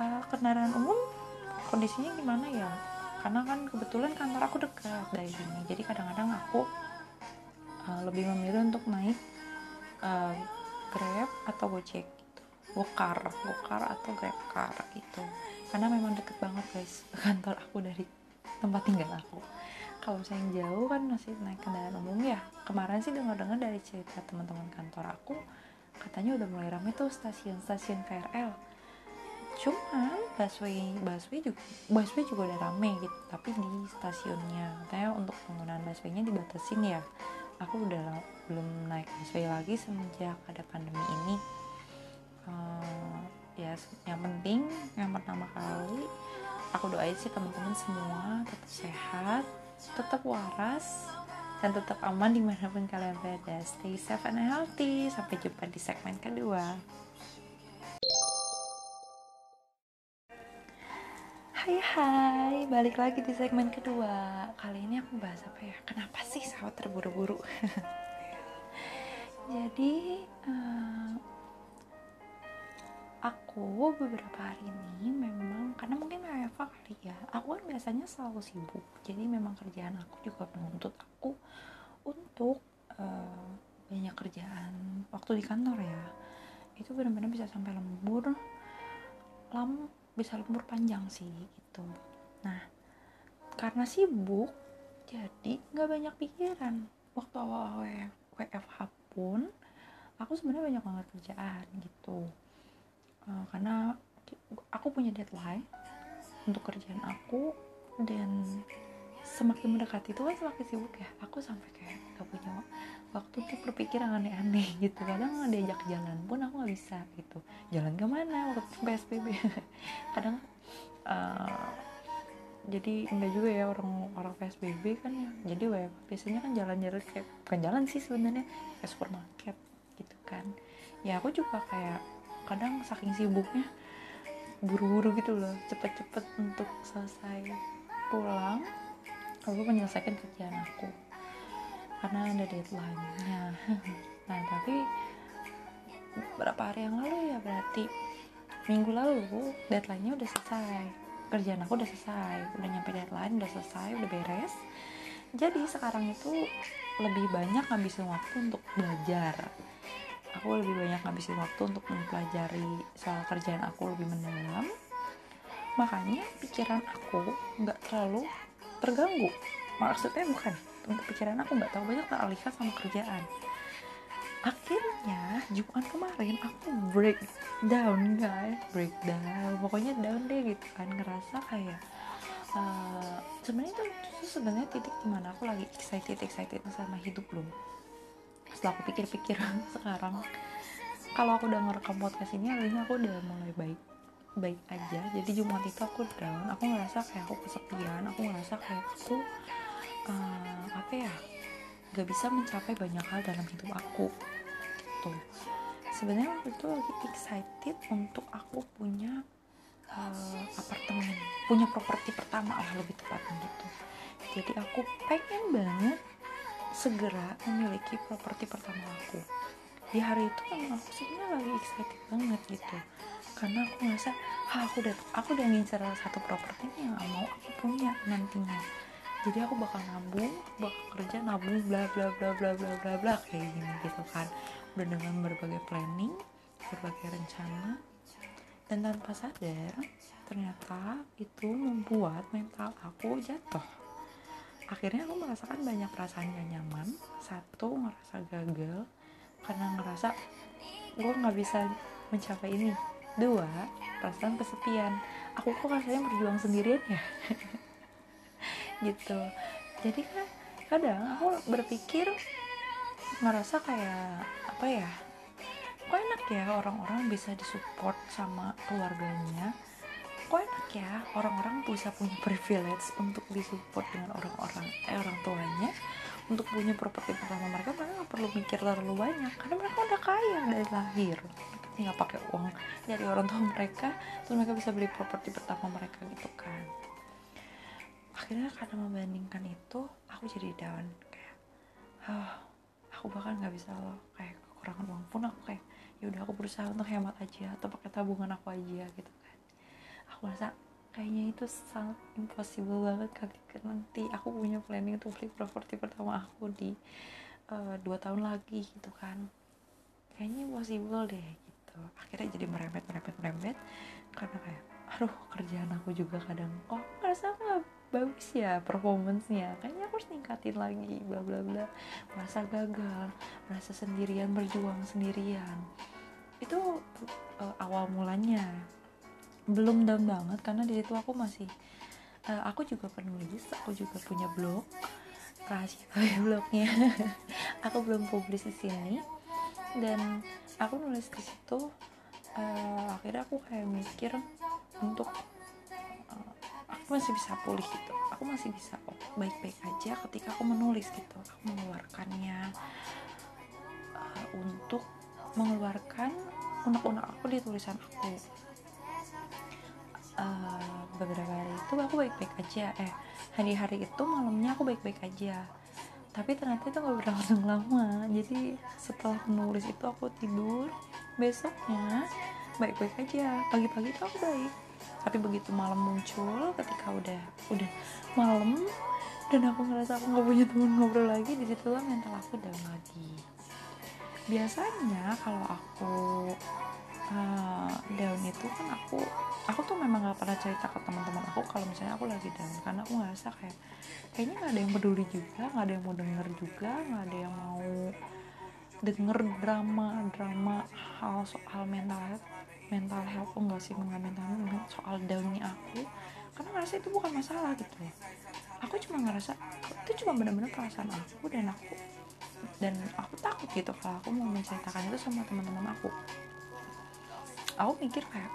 Uh, 0.01 0.23
kendaraan 0.33 0.73
umum 0.73 0.97
kondisinya 1.69 2.11
gimana 2.17 2.47
ya? 2.49 2.71
Karena 3.21 3.45
kan 3.45 3.69
kebetulan 3.69 4.13
kantor 4.17 4.43
aku 4.49 4.57
dekat 4.65 5.05
dari 5.13 5.29
sini. 5.29 5.61
Jadi 5.69 5.83
kadang-kadang 5.85 6.33
aku 6.33 6.65
uh, 7.85 8.01
lebih 8.09 8.25
memilih 8.33 8.73
untuk 8.73 8.85
naik 8.89 9.19
uh, 10.01 10.33
grab 10.89 11.31
atau 11.45 11.67
gojek 11.69 12.07
gitu. 12.09 12.43
Gokar 12.73 13.21
gokar 13.29 13.83
atau 13.93 14.11
grab 14.17 14.39
car 14.49 14.73
gitu. 14.97 15.23
Karena 15.69 15.93
memang 15.93 16.17
deket 16.17 16.37
banget 16.41 16.65
guys 16.73 17.05
kantor 17.23 17.61
aku 17.61 17.79
dari 17.85 18.05
tempat 18.65 18.83
tinggal 18.89 19.11
aku. 19.13 19.41
Kalau 20.01 20.25
yang 20.33 20.49
jauh 20.57 20.89
kan 20.89 21.05
masih 21.05 21.37
naik 21.45 21.61
kendaraan 21.61 22.01
umum 22.01 22.17
ya. 22.25 22.41
Kemarin 22.65 23.05
sih 23.05 23.13
dengar-dengar 23.13 23.61
dari 23.61 23.85
cerita 23.85 24.25
teman-teman 24.25 24.65
kantor 24.73 25.13
aku 25.13 25.37
katanya 26.01 26.41
udah 26.41 26.49
mulai 26.49 26.69
ramai 26.73 26.97
tuh 26.97 27.13
stasiun-stasiun 27.13 28.09
KRL 28.09 28.70
cuman 29.59 30.21
busway 30.39 30.95
busway 31.03 31.39
juga 31.43 31.59
busway 31.91 32.25
juga 32.25 32.41
udah 32.49 32.59
rame 32.71 32.91
gitu 33.03 33.19
tapi 33.29 33.49
di 33.53 33.69
stasiunnya. 33.89 34.87
Katanya 34.87 35.11
untuk 35.17 35.37
penggunaan 35.47 35.83
buswaynya 35.85 36.23
dibatasin 36.25 36.81
ya. 36.85 37.01
Aku 37.61 37.85
udah 37.85 38.17
belum 38.49 38.89
naik 38.89 39.09
busway 39.21 39.45
lagi 39.45 39.75
semenjak 39.77 40.37
ada 40.49 40.63
pandemi 40.71 41.03
ini. 41.23 41.37
Uh, 42.49 43.21
ya 43.59 43.77
yang 44.09 44.21
penting 44.25 44.65
yang 44.97 45.13
pertama 45.13 45.45
kali 45.53 46.09
aku 46.73 46.89
doain 46.89 47.13
sih 47.21 47.29
teman-teman 47.29 47.77
semua 47.77 48.41
tetap 48.49 48.65
sehat 48.65 49.45
tetap 50.01 50.25
waras 50.25 51.13
dan 51.61 51.77
tetap 51.77 52.01
aman 52.01 52.33
di 52.33 52.41
mana 52.41 52.73
pun 52.73 52.89
kalian 52.89 53.17
berada. 53.21 53.61
Stay 53.69 53.93
safe 54.01 54.25
and 54.25 54.41
healthy. 54.41 55.13
Sampai 55.13 55.37
jumpa 55.37 55.69
di 55.69 55.77
segmen 55.77 56.17
kedua 56.17 56.73
Hai 61.71 61.87
hai, 61.95 62.57
balik 62.67 62.99
lagi 62.99 63.23
di 63.23 63.31
segmen 63.31 63.71
kedua. 63.71 64.43
Kali 64.59 64.91
ini 64.91 64.99
aku 64.99 65.23
bahas 65.23 65.39
apa 65.47 65.63
ya? 65.63 65.79
Kenapa 65.87 66.19
sih 66.27 66.43
sahur 66.43 66.75
terburu-buru? 66.75 67.39
Jadi 69.55 70.19
uh, 70.51 71.15
aku 73.23 73.95
beberapa 73.95 74.51
hari 74.51 74.67
ini 74.67 75.15
memang 75.15 75.79
karena 75.79 75.95
mungkin 75.95 76.27
WFA 76.27 76.75
kali 76.75 77.07
ya 77.07 77.15
aku 77.31 77.55
kan 77.55 77.63
biasanya 77.63 78.03
selalu 78.03 78.43
sibuk. 78.43 78.87
Jadi 79.07 79.31
memang 79.31 79.55
kerjaan 79.55 79.95
aku 79.95 80.27
juga 80.27 80.51
menuntut 80.59 80.99
aku 80.99 81.39
untuk 82.03 82.59
uh, 82.99 83.47
banyak 83.87 84.15
kerjaan 84.19 85.07
waktu 85.15 85.39
di 85.39 85.45
kantor 85.47 85.79
ya. 85.79 86.03
Itu 86.83 86.99
benar-benar 86.99 87.31
bisa 87.31 87.47
sampai 87.47 87.79
lembur 87.79 88.35
lam 89.55 89.87
bisa 90.15 90.37
lembur 90.37 90.63
panjang 90.67 91.05
sih 91.11 91.29
gitu. 91.29 91.85
Nah 92.47 92.61
karena 93.57 93.85
sibuk 93.85 94.51
jadi 95.11 95.59
nggak 95.75 95.89
banyak 95.89 96.15
pikiran. 96.17 96.87
Waktu 97.19 97.37
awal 97.37 97.83
WFH 98.39 98.79
pun 99.11 99.51
aku 100.17 100.33
sebenarnya 100.39 100.79
banyak 100.79 100.85
banget 100.85 101.07
kerjaan 101.17 101.65
gitu. 101.83 102.29
Uh, 103.27 103.45
karena 103.51 103.99
aku 104.71 104.89
punya 104.95 105.11
deadline 105.11 105.67
untuk 106.47 106.63
kerjaan 106.65 107.03
aku 107.05 107.53
dan 108.07 108.47
semakin 109.21 109.77
mendekati 109.77 110.17
itu 110.17 110.23
kan 110.25 110.35
semakin 110.39 110.65
sibuk 110.65 110.95
ya. 110.97 111.09
Aku 111.27 111.43
sampai 111.43 111.69
kayak 111.77 111.99
gak 112.17 112.27
punya 112.31 112.55
waktu 113.11 113.37
tuh 113.43 113.59
berpikiran 113.67 114.19
aneh-aneh 114.21 114.67
gitu. 114.85 115.01
Kadang 115.03 115.49
diajak 115.51 115.81
jalan 115.87 116.19
pun 116.27 116.39
aku 116.43 116.55
nggak 116.63 116.73
bisa 116.73 116.99
gitu. 117.19 117.39
Jalan 117.75 117.95
ke 117.99 118.07
mana 118.07 118.55
waktu 118.55 118.77
psbb 118.83 119.27
kadang 120.15 120.37
uh, 121.07 121.71
jadi 122.69 123.09
enggak 123.11 123.31
juga 123.35 123.49
ya 123.51 123.65
orang 123.67 123.91
orang 124.15 124.35
psbb 124.39 124.85
kan 125.03 125.13
ya. 125.13 125.31
Jadi 125.55 125.65
web 125.67 125.93
biasanya 126.07 126.39
kan 126.45 126.53
jalan-jalan 126.55 127.03
kayak 127.03 127.27
bukan 127.47 127.59
jalan 127.63 127.83
sih 127.89 128.01
sebenarnya 128.03 128.45
kayak 128.79 128.91
supermarket 128.91 129.57
gitu 129.99 130.17
kan. 130.29 130.47
Ya 131.03 131.19
aku 131.19 131.33
juga 131.33 131.65
kayak 131.71 132.01
kadang 132.47 132.83
saking 132.83 133.15
sibuknya 133.15 133.65
buru-buru 134.61 135.17
gitu 135.17 135.33
loh 135.41 135.57
cepet-cepet 135.73 136.25
untuk 136.37 136.69
selesai 136.85 137.49
pulang 138.13 138.61
aku 139.41 139.61
menyelesaikan 139.65 140.21
kerjaan 140.21 140.53
aku 140.53 140.91
karena 142.01 142.19
ada 142.33 142.45
deadline-nya. 142.49 143.41
Nah 144.29 144.41
tapi 144.49 144.75
beberapa 146.17 146.63
hari 146.73 146.89
yang 146.89 146.97
lalu 146.97 147.19
ya 147.31 147.39
berarti 147.45 147.85
minggu 148.67 148.91
lalu 148.91 149.53
deadline-nya 149.69 150.13
udah 150.19 150.29
selesai 150.29 150.85
kerjaan 151.31 151.63
aku 151.63 151.79
udah 151.79 151.89
selesai 151.89 152.37
udah 152.59 152.69
nyampe 152.69 152.91
deadline 152.91 153.39
udah 153.39 153.51
selesai 153.53 153.89
udah 154.01 154.09
beres. 154.11 154.55
Jadi 155.31 155.63
sekarang 155.63 156.11
itu 156.11 156.31
lebih 156.99 157.27
banyak 157.31 157.65
ngabisin 157.71 158.11
waktu 158.11 158.51
untuk 158.51 158.63
belajar. 158.75 159.35
Aku 160.41 160.59
lebih 160.59 160.75
banyak 160.75 161.01
ngabisin 161.07 161.39
waktu 161.39 161.61
untuk 161.71 161.85
mempelajari 161.87 162.83
soal 162.99 163.23
kerjaan 163.31 163.63
aku 163.63 163.95
lebih 163.95 164.11
mendalam. 164.11 164.67
Makanya 165.79 166.27
pikiran 166.43 166.83
aku 166.83 167.31
nggak 167.63 167.79
terlalu 167.87 168.27
terganggu. 168.83 169.31
Maksudnya 169.79 170.27
bukan 170.27 170.55
untuk 170.89 171.05
pikiran 171.11 171.37
aku 171.43 171.57
nggak 171.59 171.73
tahu 171.73 171.85
banyak 171.85 172.07
teralihkan 172.09 172.53
sama 172.55 172.73
kerjaan. 172.79 173.23
Akhirnya 174.41 175.45
Jumat 175.53 175.85
kemarin 175.93 176.37
aku 176.41 176.69
break 176.97 177.21
down 177.69 178.17
guys. 178.17 178.57
Break 178.73 178.95
down 179.05 179.61
pokoknya 179.61 179.93
down 180.01 180.25
deh 180.25 180.41
gitu 180.57 180.67
kan. 180.73 180.89
Ngerasa 180.89 181.37
kayak 181.45 181.81
uh, 182.57 183.21
sebenarnya 183.45 183.73
itu 183.77 183.85
justru 184.09 184.41
sebenarnya 184.41 184.69
titik 184.73 184.95
di 185.05 185.09
mana 185.13 185.37
aku 185.37 185.45
lagi 185.45 185.69
excited 185.77 186.17
excited 186.25 186.61
sama 186.73 186.97
hidup 187.05 187.29
loh. 187.37 187.45
Setelah 188.57 188.81
aku 188.81 188.83
pikir-pikir 188.89 189.37
sekarang 189.77 190.25
kalau 191.13 191.37
aku 191.37 191.45
udah 191.51 191.61
ngerekam 191.61 192.01
podcast 192.01 192.33
ini 192.39 192.49
artinya 192.49 192.87
aku 192.89 192.97
udah 192.97 193.17
mulai 193.29 193.53
baik 193.59 193.81
baik 194.39 194.61
aja. 194.73 195.01
Jadi 195.21 195.31
Jumat 195.37 195.61
itu 195.67 195.83
aku 195.83 196.07
down. 196.17 196.49
Aku 196.55 196.65
ngerasa 196.65 197.03
kayak 197.03 197.29
aku 197.29 197.37
kesepian. 197.45 198.03
Aku 198.09 198.25
ngerasa 198.25 198.55
kayak 198.63 198.85
aku 198.89 199.21
uh, 200.09 200.65
apa 200.73 200.93
ya 200.95 201.13
gak 201.91 202.07
bisa 202.07 202.31
mencapai 202.31 202.73
banyak 202.79 203.03
hal 203.03 203.21
dalam 203.27 203.45
hidup 203.51 203.71
aku 203.75 204.07
tuh 205.03 205.19
sebenarnya 205.97 206.31
waktu 206.31 206.49
itu 206.55 206.65
lagi 206.71 206.93
excited 207.11 207.77
untuk 207.91 208.25
aku 208.31 208.63
punya 208.79 209.21
uh, 209.91 210.41
apartemen 210.55 211.17
punya 211.51 211.67
properti 211.67 212.15
pertama 212.15 212.63
lah 212.63 212.71
lebih 212.79 212.95
tepatnya 212.95 213.35
gitu. 213.43 213.67
Jadi 214.31 214.53
aku 214.63 214.87
pengen 215.11 215.51
banget 215.51 215.99
segera 216.71 217.35
memiliki 217.43 217.99
properti 218.07 218.47
pertama 218.47 218.87
aku. 218.87 219.19
Di 219.91 219.99
hari 219.99 220.31
itu 220.31 220.43
memang 220.55 220.79
aku 220.79 220.91
sebenarnya 220.95 221.35
lagi 221.35 221.51
excited 221.59 222.01
banget 222.07 222.41
gitu. 222.55 222.77
Karena 223.35 223.67
aku 223.67 223.75
ngerasa 223.83 224.11
ah 224.55 224.61
aku 224.63 224.77
udah 224.87 224.95
aku 225.19 225.29
udah 225.35 225.47
ngincer 225.51 225.83
satu 225.83 226.19
properti 226.23 226.67
yang 226.79 226.95
mau 226.95 227.27
aku 227.27 227.51
punya 227.59 227.91
nantinya 228.07 228.59
jadi 229.21 229.45
aku 229.45 229.53
bakal 229.61 229.85
nabung 229.85 230.33
bakal 230.57 230.85
kerja 230.97 231.21
nabung 231.21 231.61
bla 231.69 231.85
bla 231.93 232.09
bla 232.17 232.33
bla 232.41 232.51
bla 232.57 232.73
bla 232.81 232.95
bla 232.97 233.15
kayak 233.29 233.53
gini 233.53 233.73
gitu 233.85 234.03
kan. 234.17 234.25
Udah 234.73 234.87
dengan 234.89 235.15
berbagai 235.21 235.61
planning 235.69 236.17
berbagai 236.73 237.13
rencana. 237.13 237.77
Dan 238.65 238.81
tanpa 238.81 239.13
sadar 239.13 239.77
ternyata 240.25 241.05
itu 241.21 241.53
membuat 241.53 242.25
mental 242.33 242.73
aku 242.81 243.21
jatuh. 243.21 243.67
Akhirnya 244.73 245.05
aku 245.05 245.15
merasakan 245.21 245.69
banyak 245.69 245.91
perasaan 245.93 246.31
gak 246.33 246.49
nyaman. 246.57 246.89
Satu 247.21 247.77
ngerasa 247.77 248.17
gagal. 248.33 248.89
Karena 249.45 249.67
ngerasa 249.77 250.09
gue 250.97 251.13
nggak 251.13 251.37
bisa 251.37 251.69
mencapai 252.09 252.57
ini. 252.57 252.73
Dua 253.21 253.69
perasaan 254.01 254.41
kesepian. 254.41 254.97
Aku 255.37 255.53
kok 255.53 255.69
rasanya 255.69 256.09
berjuang 256.09 256.41
sendirian 256.41 256.81
ya 256.89 257.03
gitu. 258.85 259.21
Jadi 259.81 260.01
kan 260.05 260.27
kadang 260.71 261.01
aku 261.19 261.29
berpikir 261.51 262.07
ngerasa 263.21 263.59
kayak 263.65 264.23
apa 264.49 264.67
ya 264.71 264.91
kok 265.91 265.99
enak 265.99 266.23
ya 266.31 266.45
orang-orang 266.55 267.11
bisa 267.11 267.35
disupport 267.35 267.99
sama 268.15 268.55
keluarganya? 268.71 269.51
Kok 270.31 270.39
enak 270.39 270.67
ya 270.71 271.03
orang-orang 271.19 271.67
bisa 271.67 271.91
punya 271.91 272.15
privilege 272.23 272.95
untuk 273.03 273.27
disupport 273.35 273.83
dengan 273.91 274.15
orang-orang 274.15 274.67
eh 274.87 274.97
orang 274.97 275.19
tuanya? 275.27 275.71
Untuk 276.31 276.47
punya 276.47 276.79
properti 276.79 277.11
pertama 277.19 277.51
mereka 277.51 277.75
mereka 277.75 277.91
nggak 277.91 278.11
perlu 278.15 278.29
mikir 278.31 278.59
terlalu 278.63 278.95
banyak. 278.95 279.35
Karena 279.35 279.55
mereka 279.59 279.79
udah 279.91 280.01
kaya 280.01 280.41
dari 280.47 280.67
lahir. 280.71 281.19
Tinggal 281.75 281.97
pakai 281.99 282.23
uang 282.31 282.55
dari 282.87 283.05
orang 283.09 283.27
tua 283.27 283.41
mereka 283.43 283.91
terus 284.23 284.39
mereka 284.39 284.55
bisa 284.55 284.71
beli 284.71 284.87
properti 284.87 285.35
pertama 285.35 285.67
mereka 285.75 285.99
gitu 286.07 286.31
kan 286.39 286.80
akhirnya 288.21 288.53
karena 288.53 288.77
membandingkan 288.77 289.43
itu 289.49 289.81
aku 290.13 290.29
jadi 290.29 290.53
down. 290.61 290.85
Kayak 291.09 291.37
ah 292.05 292.45
aku 292.93 293.09
bahkan 293.09 293.41
nggak 293.41 293.57
bisa 293.57 293.73
loh. 293.73 293.97
Kayak 294.13 294.37
kekurangan 294.45 294.85
uang 294.93 295.05
pun 295.09 295.25
aku 295.25 295.41
kayak 295.49 295.65
ya 296.05 296.13
udah 296.13 296.21
aku 296.29 296.33
berusaha 296.37 296.69
untuk 296.69 296.85
hemat 296.85 297.17
aja 297.17 297.57
atau 297.57 297.73
pakai 297.73 297.89
tabungan 297.89 298.29
aku 298.37 298.53
aja 298.53 298.85
gitu 298.93 299.13
kan. 299.25 299.39
Aku 300.13 300.29
rasa 300.29 300.53
kayaknya 300.93 301.33
itu 301.33 301.49
sangat 301.49 301.97
impossible 302.21 302.85
banget 302.85 303.11
ketika 303.17 303.57
nanti 303.65 304.05
aku 304.13 304.29
punya 304.37 304.61
planning 304.61 305.01
untuk 305.01 305.17
beli 305.17 305.33
properti 305.33 305.81
pertama 305.81 306.21
aku 306.21 306.53
di 306.53 306.77
uh, 307.49 307.81
dua 307.81 307.97
tahun 307.97 308.21
lagi 308.21 308.69
gitu 308.69 308.93
kan. 309.01 309.17
Kayaknya 310.13 310.45
impossible 310.45 311.09
deh 311.09 311.29
gitu. 311.41 311.79
Akhirnya 311.97 312.29
jadi 312.37 312.47
merembet 312.53 312.85
merembet 312.85 313.17
merembet 313.17 313.57
karena 314.13 314.39
kayak 314.45 314.63
aduh 314.91 315.13
kerjaan 315.31 315.71
aku 315.71 315.95
juga 315.95 316.19
kadang 316.27 316.51
kok 316.67 316.83
ngerasa 317.01 317.31
aku 317.35 317.41
gak 317.47 317.63
bagus 317.91 318.29
ya 318.39 318.63
performancenya? 318.63 319.59
Kayaknya 319.59 319.85
aku 319.91 319.95
harus 319.99 320.09
ningkatin 320.15 320.57
lagi 320.57 321.03
bla 321.11 321.21
bla 321.27 321.41
bla. 321.43 321.67
Merasa 322.15 322.47
gagal 322.47 323.11
merasa 323.51 323.71
sendirian 323.75 324.31
berjuang 324.31 324.79
sendirian. 324.87 325.59
Itu 326.39 326.79
uh, 327.43 327.55
awal 327.59 327.91
mulanya. 327.91 328.47
Belum 329.51 329.83
down 329.83 330.07
banget 330.07 330.39
karena 330.47 330.63
di 330.63 330.79
situ 330.79 330.95
aku 330.95 331.11
masih 331.19 331.51
uh, 332.31 332.47
aku 332.47 332.63
juga 332.63 332.87
penulis 332.87 333.43
aku 333.51 333.75
juga 333.75 333.99
punya 334.07 334.31
blog 334.39 334.63
rahasia 335.51 335.87
blognya. 336.25 336.71
Aku 337.67 337.83
belum 337.83 338.07
publis 338.07 338.47
di 338.47 338.55
sini. 338.55 339.03
Dan 339.75 340.23
aku 340.63 340.79
nulis 340.79 341.11
di 341.11 341.23
situ 341.23 341.59
uh, 342.39 342.87
akhirnya 342.95 343.27
aku 343.27 343.43
kayak 343.51 343.67
mikir 343.67 344.15
untuk 344.83 345.09
uh, 346.11 346.33
aku 346.69 346.97
masih 346.97 347.13
bisa 347.15 347.33
pulih 347.45 347.65
gitu. 347.65 347.95
Aku 348.13 348.23
masih 348.29 348.53
bisa 348.53 348.77
baik-baik 349.17 349.57
aja 349.65 349.97
ketika 350.09 350.35
aku 350.37 350.45
menulis 350.45 350.89
gitu. 350.93 351.17
Aku 351.17 351.43
mengeluarkannya 351.49 352.53
uh, 353.97 354.25
untuk 354.37 354.85
mengeluarkan 355.39 356.13
unek-unek 356.69 357.05
aku 357.07 357.25
di 357.33 357.39
tulisan 357.41 357.77
aku. 357.81 358.13
Uh, 360.21 360.85
beberapa 361.01 361.33
hari 361.33 361.53
itu 361.57 361.73
aku 361.81 361.95
baik-baik 361.97 362.33
aja. 362.45 362.77
Eh 362.77 362.93
hari-hari 363.41 363.89
itu 363.89 364.03
malamnya 364.05 364.53
aku 364.53 364.69
baik-baik 364.69 365.01
aja. 365.01 365.49
Tapi 366.11 366.35
ternyata 366.37 366.67
itu 366.69 366.77
gak 366.83 366.97
berlangsung 367.01 367.41
lama. 367.47 368.05
Jadi 368.11 368.59
setelah 368.77 369.17
menulis 369.31 369.65
itu 369.65 369.85
aku 369.87 370.11
tidur 370.21 370.69
besoknya 371.17 372.05
baik-baik 372.61 372.93
aja. 373.01 373.41
Pagi-pagi 373.49 373.89
itu 373.95 374.03
aku 374.05 374.19
baik 374.21 374.53
tapi 375.01 375.17
begitu 375.17 375.49
malam 375.53 375.81
muncul 375.81 376.53
ketika 376.57 376.93
udah 376.93 377.23
udah 377.51 377.71
malam 378.15 378.61
dan 379.31 379.41
aku 379.47 379.61
ngerasa 379.63 379.97
aku 379.97 380.07
nggak 380.11 380.27
punya 380.27 380.45
teman 380.51 380.71
ngobrol 380.75 381.07
lagi 381.07 381.33
di 381.39 381.47
situ 381.47 381.69
lah 381.71 381.83
mental 381.87 382.13
aku 382.19 382.35
down 382.43 382.63
lagi. 382.67 383.11
Biasanya 384.27 385.15
kalau 385.23 385.45
aku 385.47 385.95
uh, 387.15 387.73
down 387.95 388.21
itu 388.27 388.47
kan 388.51 388.67
aku 388.75 388.99
aku 389.47 389.61
tuh 389.67 389.75
memang 389.79 390.07
gak 390.07 390.19
pernah 390.23 390.39
cerita 390.39 390.71
ke 390.71 390.79
teman-teman 390.83 391.27
aku 391.31 391.43
kalau 391.47 391.67
misalnya 391.67 391.95
aku 391.95 392.11
lagi 392.11 392.27
down. 392.35 392.51
Karena 392.67 392.81
aku 392.83 392.93
ngerasa 392.99 393.29
kayak 393.39 393.57
kayaknya 394.11 394.35
nggak 394.43 394.51
ada 394.51 394.61
yang 394.61 394.73
peduli 394.75 395.05
juga 395.07 395.43
nggak 395.55 395.65
ada 395.65 395.73
yang 395.79 395.85
mau 395.87 395.95
denger 395.95 396.27
juga 396.35 396.73
nggak 396.83 397.03
ada 397.07 397.17
yang 397.17 397.35
mau 397.35 397.71
denger 398.81 399.19
drama 399.39 399.89
drama 400.17 400.57
hal 400.75 401.23
soal 401.29 401.63
mental 401.69 402.19
mental 402.71 403.03
health 403.03 403.35
oh 403.35 403.43
enggak 403.43 403.61
sih 403.61 403.75
enggak 403.77 404.01
mental 404.01 404.25
health 404.47 404.71
soal 404.71 404.97
downnya 405.05 405.51
aku. 405.51 405.85
Karena 406.33 406.51
ngerasa 406.57 406.75
itu 406.81 406.89
bukan 406.89 407.11
masalah 407.13 407.53
gitu 407.59 407.77
aku 408.61 408.77
cuma 408.87 409.09
ngerasa 409.09 409.33
itu 409.89 410.05
cuma 410.05 410.13
benar-benar 410.15 410.53
perasaan 410.53 410.93
aku 410.93 411.27
dan 411.33 411.49
aku 411.49 411.75
dan 412.61 412.77
aku 412.97 413.15
takut 413.21 413.49
gitu 413.57 413.73
kalau 413.81 413.97
aku 414.01 414.09
mau 414.13 414.29
menceritakan 414.29 414.89
itu 414.93 414.99
sama 415.01 415.25
teman-teman 415.25 415.73
aku. 415.73 415.89
Aku 417.57 417.73
mikir 417.81 418.05
kayak 418.09 418.33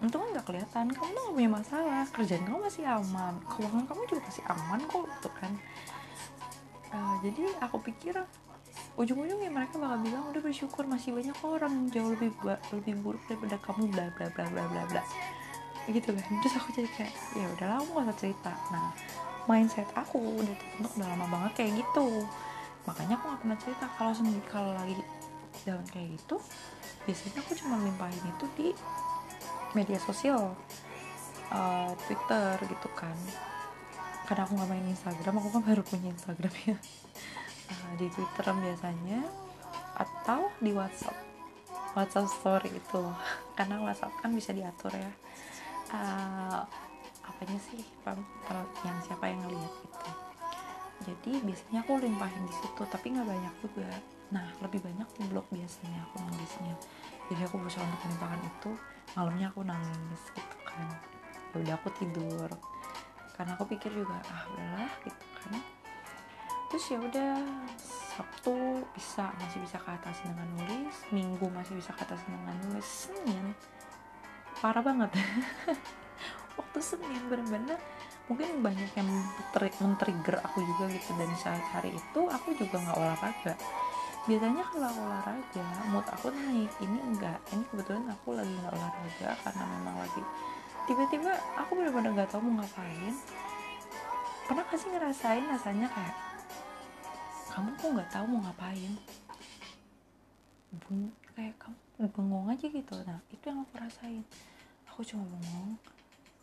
untung 0.00 0.24
nggak 0.32 0.44
kelihatan 0.44 0.88
kamu 0.92 1.10
tuh 1.16 1.22
gak 1.26 1.34
punya 1.36 1.50
masalah 1.50 2.04
kerjaan 2.12 2.44
kamu 2.44 2.58
masih 2.64 2.84
aman 2.86 3.34
keuangan 3.50 3.84
kamu 3.88 4.00
juga 4.08 4.20
masih 4.28 4.44
aman 4.48 4.80
kok 4.84 5.04
gitu 5.04 5.30
kan. 5.36 5.52
Uh, 6.88 7.16
jadi 7.20 7.44
aku 7.60 7.76
pikir 7.84 8.16
ujung-ujungnya 8.98 9.46
mereka 9.54 9.78
bakal 9.78 10.02
bilang 10.02 10.24
udah 10.26 10.42
bersyukur 10.42 10.82
masih 10.90 11.14
banyak 11.14 11.38
orang 11.46 11.86
jauh 11.94 12.10
lebih 12.18 12.34
lebih 12.74 12.94
buruk 12.98 13.22
daripada 13.30 13.56
kamu 13.62 13.86
bla 13.94 14.06
bla 14.18 14.26
bla 14.34 14.44
bla 14.50 14.64
bla 14.66 14.82
bla. 14.90 15.02
Gitu 15.86 16.10
kan. 16.10 16.26
Terus 16.42 16.54
aku 16.58 16.68
jadi 16.74 16.90
kayak 16.98 17.14
ya 17.38 17.46
udahlah 17.54 17.76
aku 17.78 17.88
gak 17.94 18.04
usah 18.10 18.18
cerita. 18.18 18.52
Nah 18.74 18.90
mindset 19.46 19.88
aku 19.94 20.18
udah 20.18 20.54
terbentuk 20.58 20.92
udah 20.98 21.08
lama 21.14 21.26
banget 21.30 21.52
kayak 21.62 21.72
gitu. 21.78 22.26
Makanya 22.90 23.14
aku 23.22 23.24
gak 23.30 23.40
pernah 23.46 23.58
cerita. 23.62 23.84
Kalau 23.94 24.12
sendiri 24.12 24.42
kalau 24.50 24.70
lagi 24.74 24.94
down 25.62 25.84
kayak 25.90 26.18
gitu 26.18 26.36
biasanya 27.06 27.40
aku 27.40 27.52
cuma 27.56 27.80
limpahin 27.82 28.20
itu 28.20 28.46
di 28.54 28.68
media 29.72 29.98
sosial 30.02 30.52
uh, 31.54 31.90
Twitter 32.04 32.58
gitu 32.66 32.88
kan. 32.98 33.14
Karena 34.28 34.44
aku 34.44 34.60
nggak 34.60 34.68
main 34.68 34.86
Instagram 34.92 35.40
aku 35.40 35.48
kan 35.56 35.62
baru 35.64 35.82
punya 35.86 36.12
Instagram 36.12 36.52
ya 36.68 36.76
uh, 37.68 37.92
di 38.00 38.06
Twitter 38.12 38.44
biasanya 38.48 39.20
atau 39.98 40.48
di 40.62 40.70
WhatsApp. 40.72 41.16
WhatsApp 41.96 42.28
story 42.30 42.70
itu 42.72 43.02
karena 43.58 43.80
WhatsApp 43.82 44.14
kan 44.20 44.30
bisa 44.32 44.50
diatur 44.54 44.92
ya. 44.94 45.12
Uh, 45.88 46.62
apanya 47.24 47.58
sih? 47.60 47.80
Yang 48.84 48.98
siapa 49.10 49.24
yang 49.28 49.40
ngeliat 49.44 49.72
gitu. 49.84 50.10
Jadi 50.98 51.32
biasanya 51.46 51.78
aku 51.86 51.92
limpahin 52.02 52.44
di 52.44 52.54
situ 52.58 52.82
tapi 52.88 53.06
nggak 53.14 53.28
banyak 53.28 53.54
juga. 53.62 53.88
Nah 54.34 54.44
lebih 54.60 54.82
banyak 54.82 55.08
di 55.16 55.22
blog 55.30 55.46
biasanya 55.48 56.04
aku 56.10 56.20
nulisnya. 56.26 56.74
Jadi 57.28 57.40
aku 57.44 57.56
berusaha 57.60 57.84
untuk 57.84 58.00
melimpahkan 58.08 58.40
itu. 58.44 58.70
Malamnya 59.16 59.46
aku 59.52 59.60
nangis 59.64 60.22
gitu 60.34 60.56
kan. 60.66 60.88
Udah 61.56 61.74
aku 61.80 61.88
tidur. 61.96 62.50
Karena 63.38 63.54
aku 63.54 63.64
pikir 63.70 63.94
juga 63.94 64.18
ah 64.28 64.42
udahlah 64.50 64.92
gitu 65.06 65.24
kan 65.38 65.77
terus 66.68 66.84
ya 66.92 66.98
udah 67.00 67.32
Sabtu 68.18 68.82
bisa 68.98 69.30
masih 69.38 69.62
bisa 69.62 69.78
ke 69.78 69.90
atas 69.94 70.18
dengan 70.26 70.48
nulis. 70.58 70.96
Minggu 71.14 71.46
masih 71.54 71.78
bisa 71.78 71.94
ke 71.94 72.02
atas 72.02 72.18
dengan 72.26 72.50
nulis. 72.66 72.82
Senin. 72.82 73.54
Parah 74.58 74.82
banget. 74.82 75.14
Waktu 76.58 76.78
Senin 76.82 77.22
bener-bener 77.30 77.78
mungkin 78.26 78.58
banyak 78.58 78.90
yang 78.98 79.06
men-trigger 79.78 80.42
aku 80.42 80.66
juga 80.66 80.90
gitu. 80.90 81.14
Dan 81.14 81.30
saat 81.38 81.62
hari 81.70 81.94
itu 81.94 82.20
aku 82.26 82.58
juga 82.58 82.82
nggak 82.82 82.98
olahraga. 82.98 83.54
Biasanya 84.26 84.66
kalau 84.66 84.90
olahraga 84.98 85.66
mood 85.94 86.06
aku 86.10 86.34
naik. 86.34 86.74
Ini 86.82 86.98
enggak. 86.98 87.38
Ini 87.54 87.62
kebetulan 87.70 88.02
aku 88.10 88.34
lagi 88.34 88.50
nggak 88.50 88.74
olahraga 88.74 89.30
karena 89.46 89.64
memang 89.78 89.96
lagi 90.02 90.22
tiba-tiba 90.88 91.36
aku 91.60 91.76
benar-benar 91.76 92.10
nggak 92.16 92.30
tahu 92.32 92.40
mau 92.48 92.64
ngapain. 92.64 93.14
Pernah 94.48 94.64
kasih 94.72 94.88
ngerasain 94.96 95.44
rasanya 95.44 95.86
kayak 95.92 96.16
kamu 97.48 97.68
kok 97.80 97.88
nggak 97.96 98.10
tahu 98.12 98.24
mau 98.28 98.40
ngapain? 98.44 98.92
Bun, 100.84 101.08
kayak 101.32 101.56
kamu 101.56 102.06
bengong 102.12 102.46
aja 102.52 102.66
gitu. 102.68 102.94
Nah 103.08 103.18
itu 103.32 103.44
yang 103.48 103.64
aku 103.64 103.74
rasain. 103.80 104.24
Aku 104.92 105.00
cuma 105.02 105.24
bengong 105.24 105.80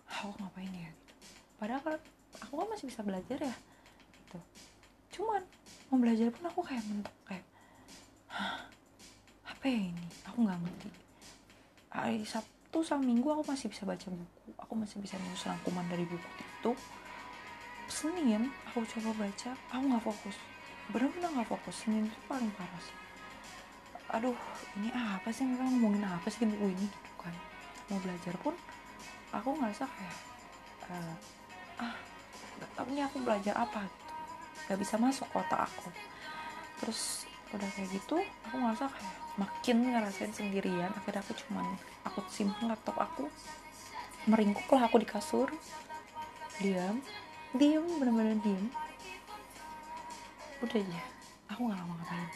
aku 0.09 0.33
ngapain 0.41 0.71
ya? 0.73 0.89
Gitu. 0.89 1.13
Padahal 1.61 1.81
kalau 1.85 1.99
aku 2.41 2.53
kan 2.59 2.67
masih 2.73 2.85
bisa 2.89 3.01
belajar 3.05 3.37
ya 3.37 3.55
gitu. 4.17 4.39
Cuman 5.19 5.41
mau 5.93 5.97
belajar 6.01 6.27
pun 6.33 6.43
aku 6.49 6.59
kayak 6.65 6.83
mentok 6.89 7.15
kayak 7.29 7.45
apa 9.45 9.65
ya 9.69 9.79
ini? 9.93 10.05
Aku 10.27 10.43
nggak 10.43 10.59
ngerti. 10.59 10.89
Hari 11.95 12.27
Sabtu 12.27 12.83
sama 12.83 13.07
Minggu 13.07 13.29
aku 13.31 13.43
masih 13.47 13.71
bisa 13.71 13.87
baca 13.87 14.07
buku. 14.09 14.49
Aku 14.59 14.73
masih 14.75 14.97
bisa 14.99 15.15
nulis 15.21 15.45
rangkuman 15.45 15.85
dari 15.87 16.03
buku 16.03 16.29
itu. 16.41 16.71
Senin 17.85 18.49
aku 18.65 18.81
coba 18.81 19.29
baca 19.29 19.53
aku 19.69 19.83
nggak 19.85 20.03
fokus 20.03 20.35
benar-benar 20.93 21.29
nggak 21.33 21.49
fokus 21.49 21.75
Senin 21.81 22.05
itu 22.05 22.19
paling 22.29 22.51
parah 22.53 22.81
sih. 22.81 22.97
Aduh 24.13 24.37
ini 24.77 24.93
apa 24.93 25.33
sih? 25.33 25.47
Mereka 25.47 25.65
ngomongin 25.65 26.05
apa 26.05 26.27
sih? 26.29 26.45
Di 26.45 26.49
buku 26.53 26.67
ini 26.69 26.85
gitu 26.85 27.11
kan. 27.17 27.33
Mau 27.89 27.99
belajar 28.01 28.35
pun 28.41 28.53
aku 29.33 29.49
ngerasa 29.57 29.83
kayak 29.89 30.17
uh, 30.93 31.15
ah 31.81 31.93
ini 32.85 33.01
aku 33.01 33.17
belajar 33.25 33.57
apa 33.57 33.81
gitu. 33.89 34.13
Gak 34.69 34.79
bisa 34.81 34.95
masuk 35.01 35.27
kotak 35.33 35.65
aku. 35.65 35.89
Terus 36.83 37.25
udah 37.53 37.69
kayak 37.73 37.89
gitu 37.93 38.21
aku 38.45 38.55
ngerasa 38.61 38.85
kayak 38.89 39.15
makin 39.41 39.77
ngerasain 39.89 40.33
sendirian. 40.37 40.91
Akhirnya 40.93 41.25
aku 41.25 41.33
cuman 41.45 41.65
aku 42.05 42.21
simpen 42.29 42.69
laptop 42.69 42.97
aku 43.01 43.25
meringkuk 44.29 44.69
lah 44.69 44.85
aku 44.85 45.01
di 45.01 45.07
kasur. 45.09 45.49
Diam. 46.61 47.01
Diam 47.57 47.85
bener-bener 47.97 48.37
diam 48.45 48.84
udah 50.63 50.79
aja 50.79 51.01
aku 51.51 51.59
nggak 51.67 51.79
lama 51.79 51.93
ngapain. 51.99 52.29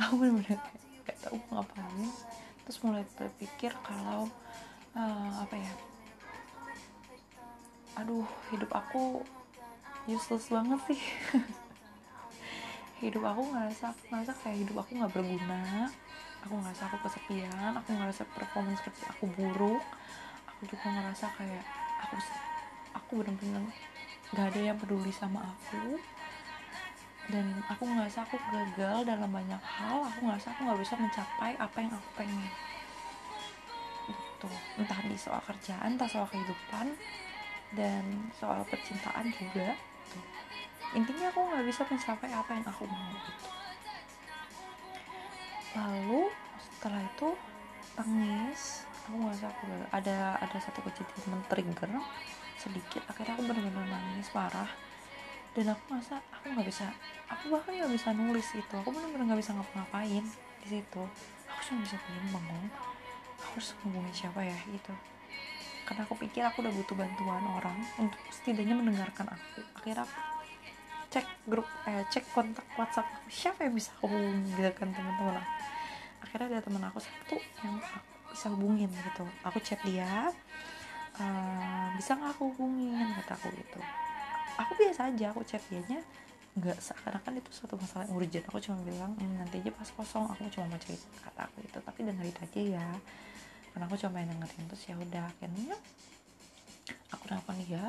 Aku 0.00 0.12
bener-bener 0.16 0.56
kayak 0.56 0.80
gak 1.04 1.16
tau 1.20 1.36
mau 1.48 1.60
ngapain. 1.60 2.10
Terus 2.64 2.78
mulai 2.80 3.04
berpikir 3.18 3.72
kalau 3.84 4.30
uh, 4.96 5.32
apa 5.42 5.56
ya 5.56 5.72
aduh 7.98 8.24
hidup 8.48 8.70
aku 8.72 9.20
useless 10.08 10.48
banget 10.48 10.80
sih. 10.88 11.00
Hidup 13.00 13.24
aku 13.24 13.42
ngerasa 13.48 13.96
aku 13.96 14.02
ngerasa 14.12 14.32
kayak 14.44 14.56
hidup 14.64 14.76
aku 14.84 14.90
nggak 14.96 15.12
berguna. 15.12 15.88
Aku 16.48 16.56
ngerasa 16.56 16.88
aku 16.88 16.96
kesepian 17.04 17.72
aku 17.76 17.90
ngerasa 17.92 18.22
performance 18.32 18.80
kerja 18.80 19.04
aku 19.12 19.28
buruk. 19.36 19.84
Aku 20.48 20.68
juga 20.68 20.86
ngerasa 20.88 21.28
kayak 21.36 21.64
aku 22.08 22.16
aku 22.96 23.10
benar-benar 23.20 23.64
gak 24.30 24.54
ada 24.54 24.60
yang 24.72 24.78
peduli 24.78 25.10
sama 25.10 25.42
aku 25.42 25.98
dan 27.30 27.46
aku 27.70 27.86
ngerasa 27.86 28.26
aku 28.26 28.36
gagal 28.50 29.06
dalam 29.06 29.30
banyak 29.30 29.62
hal. 29.62 30.02
Aku 30.10 30.26
ngerasa 30.26 30.50
aku 30.52 30.60
nggak 30.66 30.80
bisa 30.82 30.94
mencapai 30.98 31.54
apa 31.56 31.76
yang 31.78 31.92
aku 31.94 32.08
pengen. 32.18 32.50
Gitu. 34.10 34.50
Entah 34.76 35.00
di 35.06 35.16
soal 35.16 35.40
kerjaan 35.46 35.94
entah 35.94 36.10
soal 36.10 36.26
kehidupan 36.26 36.92
dan 37.78 38.04
soal 38.34 38.66
percintaan 38.66 39.30
juga 39.30 39.78
gitu. 39.78 40.18
intinya 40.90 41.30
aku 41.30 41.38
nggak 41.38 41.66
bisa 41.70 41.86
mencapai 41.86 42.34
apa 42.34 42.50
yang 42.50 42.66
aku 42.66 42.82
mau 42.90 43.10
gitu. 43.14 43.48
Lalu 45.78 46.22
setelah 46.58 47.02
itu 47.06 47.28
tangis 47.94 48.60
aku 49.06 49.16
ngerasa 49.22 49.46
aku 49.54 49.66
ada 49.94 50.18
ada 50.42 50.58
satu 50.58 50.82
kejadian 50.82 51.24
men-trigger 51.30 51.90
sedikit. 52.58 53.06
Akhirnya 53.06 53.38
aku 53.38 53.46
benar-benar 53.46 53.86
nangis 53.86 54.26
parah 54.34 54.89
dan 55.50 55.74
aku 55.74 55.82
masa 55.90 56.22
aku 56.30 56.46
nggak 56.54 56.68
bisa 56.70 56.86
aku 57.26 57.50
bahkan 57.50 57.74
nggak 57.74 57.92
bisa 57.94 58.14
nulis 58.14 58.46
itu 58.54 58.74
aku 58.74 58.90
benar-benar 58.94 59.34
nggak 59.34 59.40
bisa 59.42 59.52
ngapa-ngapain 59.54 60.24
di 60.60 60.68
situ. 60.68 61.02
Aku 61.50 61.60
cuma 61.66 61.78
bisa 61.82 61.96
diam 61.96 62.26
bengong 62.36 62.68
aku 63.40 63.56
harus 63.56 63.68
ngomongin 63.82 64.14
siapa 64.14 64.40
ya 64.44 64.56
gitu. 64.68 64.92
Karena 65.88 66.06
aku 66.06 66.14
pikir 66.20 66.44
aku 66.44 66.62
udah 66.62 66.72
butuh 66.76 66.94
bantuan 66.94 67.44
orang 67.48 67.78
untuk 67.96 68.20
setidaknya 68.30 68.76
mendengarkan 68.76 69.26
aku. 69.32 69.64
Akhirnya 69.74 70.04
aku 70.04 70.18
cek 71.10 71.26
grup 71.48 71.66
eh 71.88 72.04
cek 72.12 72.24
kontak 72.30 72.66
WhatsApp 72.76 73.08
aku. 73.08 73.28
Siapa 73.32 73.66
yang 73.66 73.74
bisa 73.74 73.90
aku 73.98 74.06
hubungin 74.12 74.44
gitu 74.54 74.70
kan 74.76 74.88
teman-teman 74.92 75.40
aku. 75.40 75.52
Akhirnya 76.20 76.46
ada 76.54 76.60
teman 76.62 76.82
aku 76.84 76.98
satu 77.00 77.36
yang 77.64 77.74
aku 77.80 78.30
bisa 78.30 78.46
hubungin 78.52 78.90
gitu. 78.92 79.24
Aku 79.42 79.58
chat 79.64 79.80
dia 79.82 80.30
uh, 81.18 81.86
bisa 81.96 82.14
nggak 82.14 82.36
aku 82.38 82.52
hubungin? 82.54 83.08
kata 83.24 83.34
aku 83.34 83.48
gitu 83.56 83.80
aku 84.60 84.72
biasa 84.76 85.00
aja 85.08 85.32
aku 85.32 85.40
chat 85.48 85.62
dianya 85.72 86.00
nggak 86.58 86.82
seakan-akan 86.82 87.38
itu 87.38 87.50
suatu 87.54 87.78
masalah 87.78 88.04
yang 88.10 88.18
urgent. 88.18 88.44
Aku 88.50 88.58
cuma 88.58 88.78
bilang 88.82 89.14
hm, 89.16 89.38
nanti 89.38 89.62
aja 89.62 89.70
pas 89.70 89.88
kosong. 89.94 90.26
Aku 90.34 90.50
cuma 90.50 90.66
mau 90.66 90.80
cerita 90.82 91.06
kata 91.22 91.46
aku 91.46 91.62
itu 91.62 91.78
tapi 91.78 92.00
dengerin 92.02 92.36
aja 92.36 92.60
ya. 92.60 92.86
Karena 93.70 93.84
aku 93.86 93.94
cuma 93.96 94.10
pengen 94.18 94.34
dengerin 94.36 94.64
terus 94.66 94.82
ya 94.90 94.94
udah 94.98 95.24
akhirnya 95.30 95.76
aku 97.14 97.24
nelfon 97.30 97.56
dia 97.64 97.84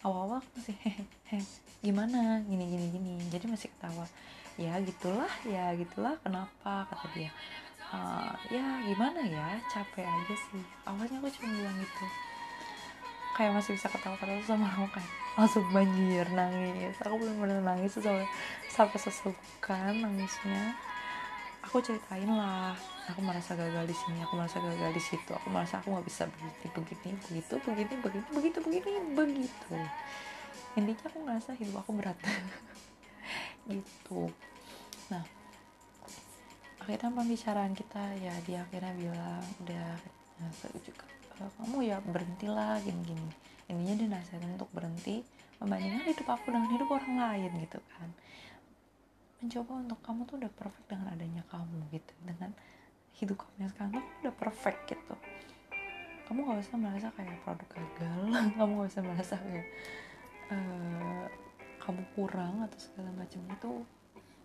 awal-awal 0.00 0.40
aku 0.40 0.48
masih 0.56 0.76
hehehe 0.80 1.38
gimana? 1.84 2.40
Gini 2.48 2.64
gini 2.66 2.86
gini. 2.90 3.14
Jadi 3.28 3.44
masih 3.46 3.68
ketawa. 3.76 4.08
Ya 4.56 4.72
gitulah 4.80 5.32
ya 5.44 5.76
gitulah 5.76 6.16
kenapa? 6.24 6.88
kata 6.88 7.06
dia. 7.12 7.30
Uh, 7.92 8.32
ya 8.48 8.64
gimana 8.88 9.20
ya? 9.28 9.60
Capek 9.68 10.08
aja 10.08 10.34
sih. 10.50 10.64
Awalnya 10.88 11.20
aku 11.20 11.28
cuma 11.36 11.52
bilang 11.52 11.76
gitu 11.78 12.25
kayak 13.36 13.52
masih 13.52 13.76
bisa 13.76 13.92
ketawa-ketawa 13.92 14.40
sama 14.48 14.64
aku 14.72 14.88
kayak 14.96 15.10
langsung 15.36 15.64
banjir 15.68 16.24
nangis. 16.32 16.96
Aku 17.04 17.20
benar-benar 17.20 17.60
nangis 17.60 17.92
sampai 17.92 18.24
sampai 18.72 18.98
sesukan 18.98 19.92
nangisnya. 19.92 20.72
Aku 21.68 21.84
ceritain 21.84 22.30
lah 22.32 22.72
aku 23.04 23.20
merasa 23.20 23.52
gagal 23.52 23.84
di 23.84 23.92
sini 23.92 24.24
aku 24.24 24.40
merasa 24.40 24.56
gagal 24.56 24.90
di 24.96 25.02
situ. 25.04 25.30
Aku 25.36 25.52
merasa 25.52 25.84
aku 25.84 25.92
nggak 25.92 26.06
bisa 26.08 26.24
begini 26.32 26.80
begini 26.80 27.16
begitu 27.28 27.54
begini 27.60 27.94
begini 28.00 28.26
begitu 28.32 28.58
begini 28.64 28.90
begitu. 29.12 29.76
Intinya 30.80 31.04
aku 31.04 31.18
ngerasa 31.28 31.50
hidup 31.60 31.76
aku 31.84 31.90
berat. 32.00 32.16
Gitu. 33.66 34.30
Nah 35.12 35.26
akhirnya 36.86 37.10
pembicaraan 37.10 37.74
kita 37.74 38.14
ya 38.22 38.30
dia 38.46 38.62
akhirnya 38.62 38.94
bilang 38.94 39.42
udah 39.66 39.90
nah, 40.38 40.70
juga 40.86 41.05
kamu 41.36 41.78
ya 41.84 42.00
berhentilah 42.00 42.80
gini-gini. 42.80 43.28
Intinya 43.68 43.94
dia 43.98 44.08
nasihatin 44.08 44.56
untuk 44.56 44.70
berhenti 44.72 45.20
membandingkan 45.60 46.04
hidup 46.08 46.26
aku 46.32 46.52
dengan 46.52 46.70
hidup 46.72 46.88
orang 46.88 47.14
lain 47.16 47.50
gitu 47.60 47.78
kan. 47.96 48.08
Mencoba 49.44 49.72
untuk 49.84 50.00
kamu 50.00 50.20
tuh 50.24 50.36
udah 50.40 50.52
perfect 50.56 50.86
dengan 50.88 51.06
adanya 51.12 51.42
kamu 51.52 51.78
gitu. 51.92 52.12
Dengan 52.24 52.50
hidup 53.20 53.36
kamu 53.42 53.54
yang 53.60 53.70
sekarang 53.74 53.90
tuh 54.00 54.04
udah 54.24 54.34
perfect 54.36 54.80
gitu. 54.88 55.14
Kamu 56.26 56.38
gak 56.42 56.58
usah 56.64 56.78
merasa 56.80 57.08
kayak 57.14 57.38
produk 57.46 57.68
gagal 57.70 58.20
kamu 58.58 58.72
gak 58.82 58.90
usah 58.90 59.04
merasa 59.06 59.34
kayak 59.38 59.66
uh, 60.50 61.24
kamu 61.78 62.02
kurang 62.16 62.54
atau 62.64 62.78
segala 62.80 63.10
macam. 63.14 63.40
Itu 63.52 63.70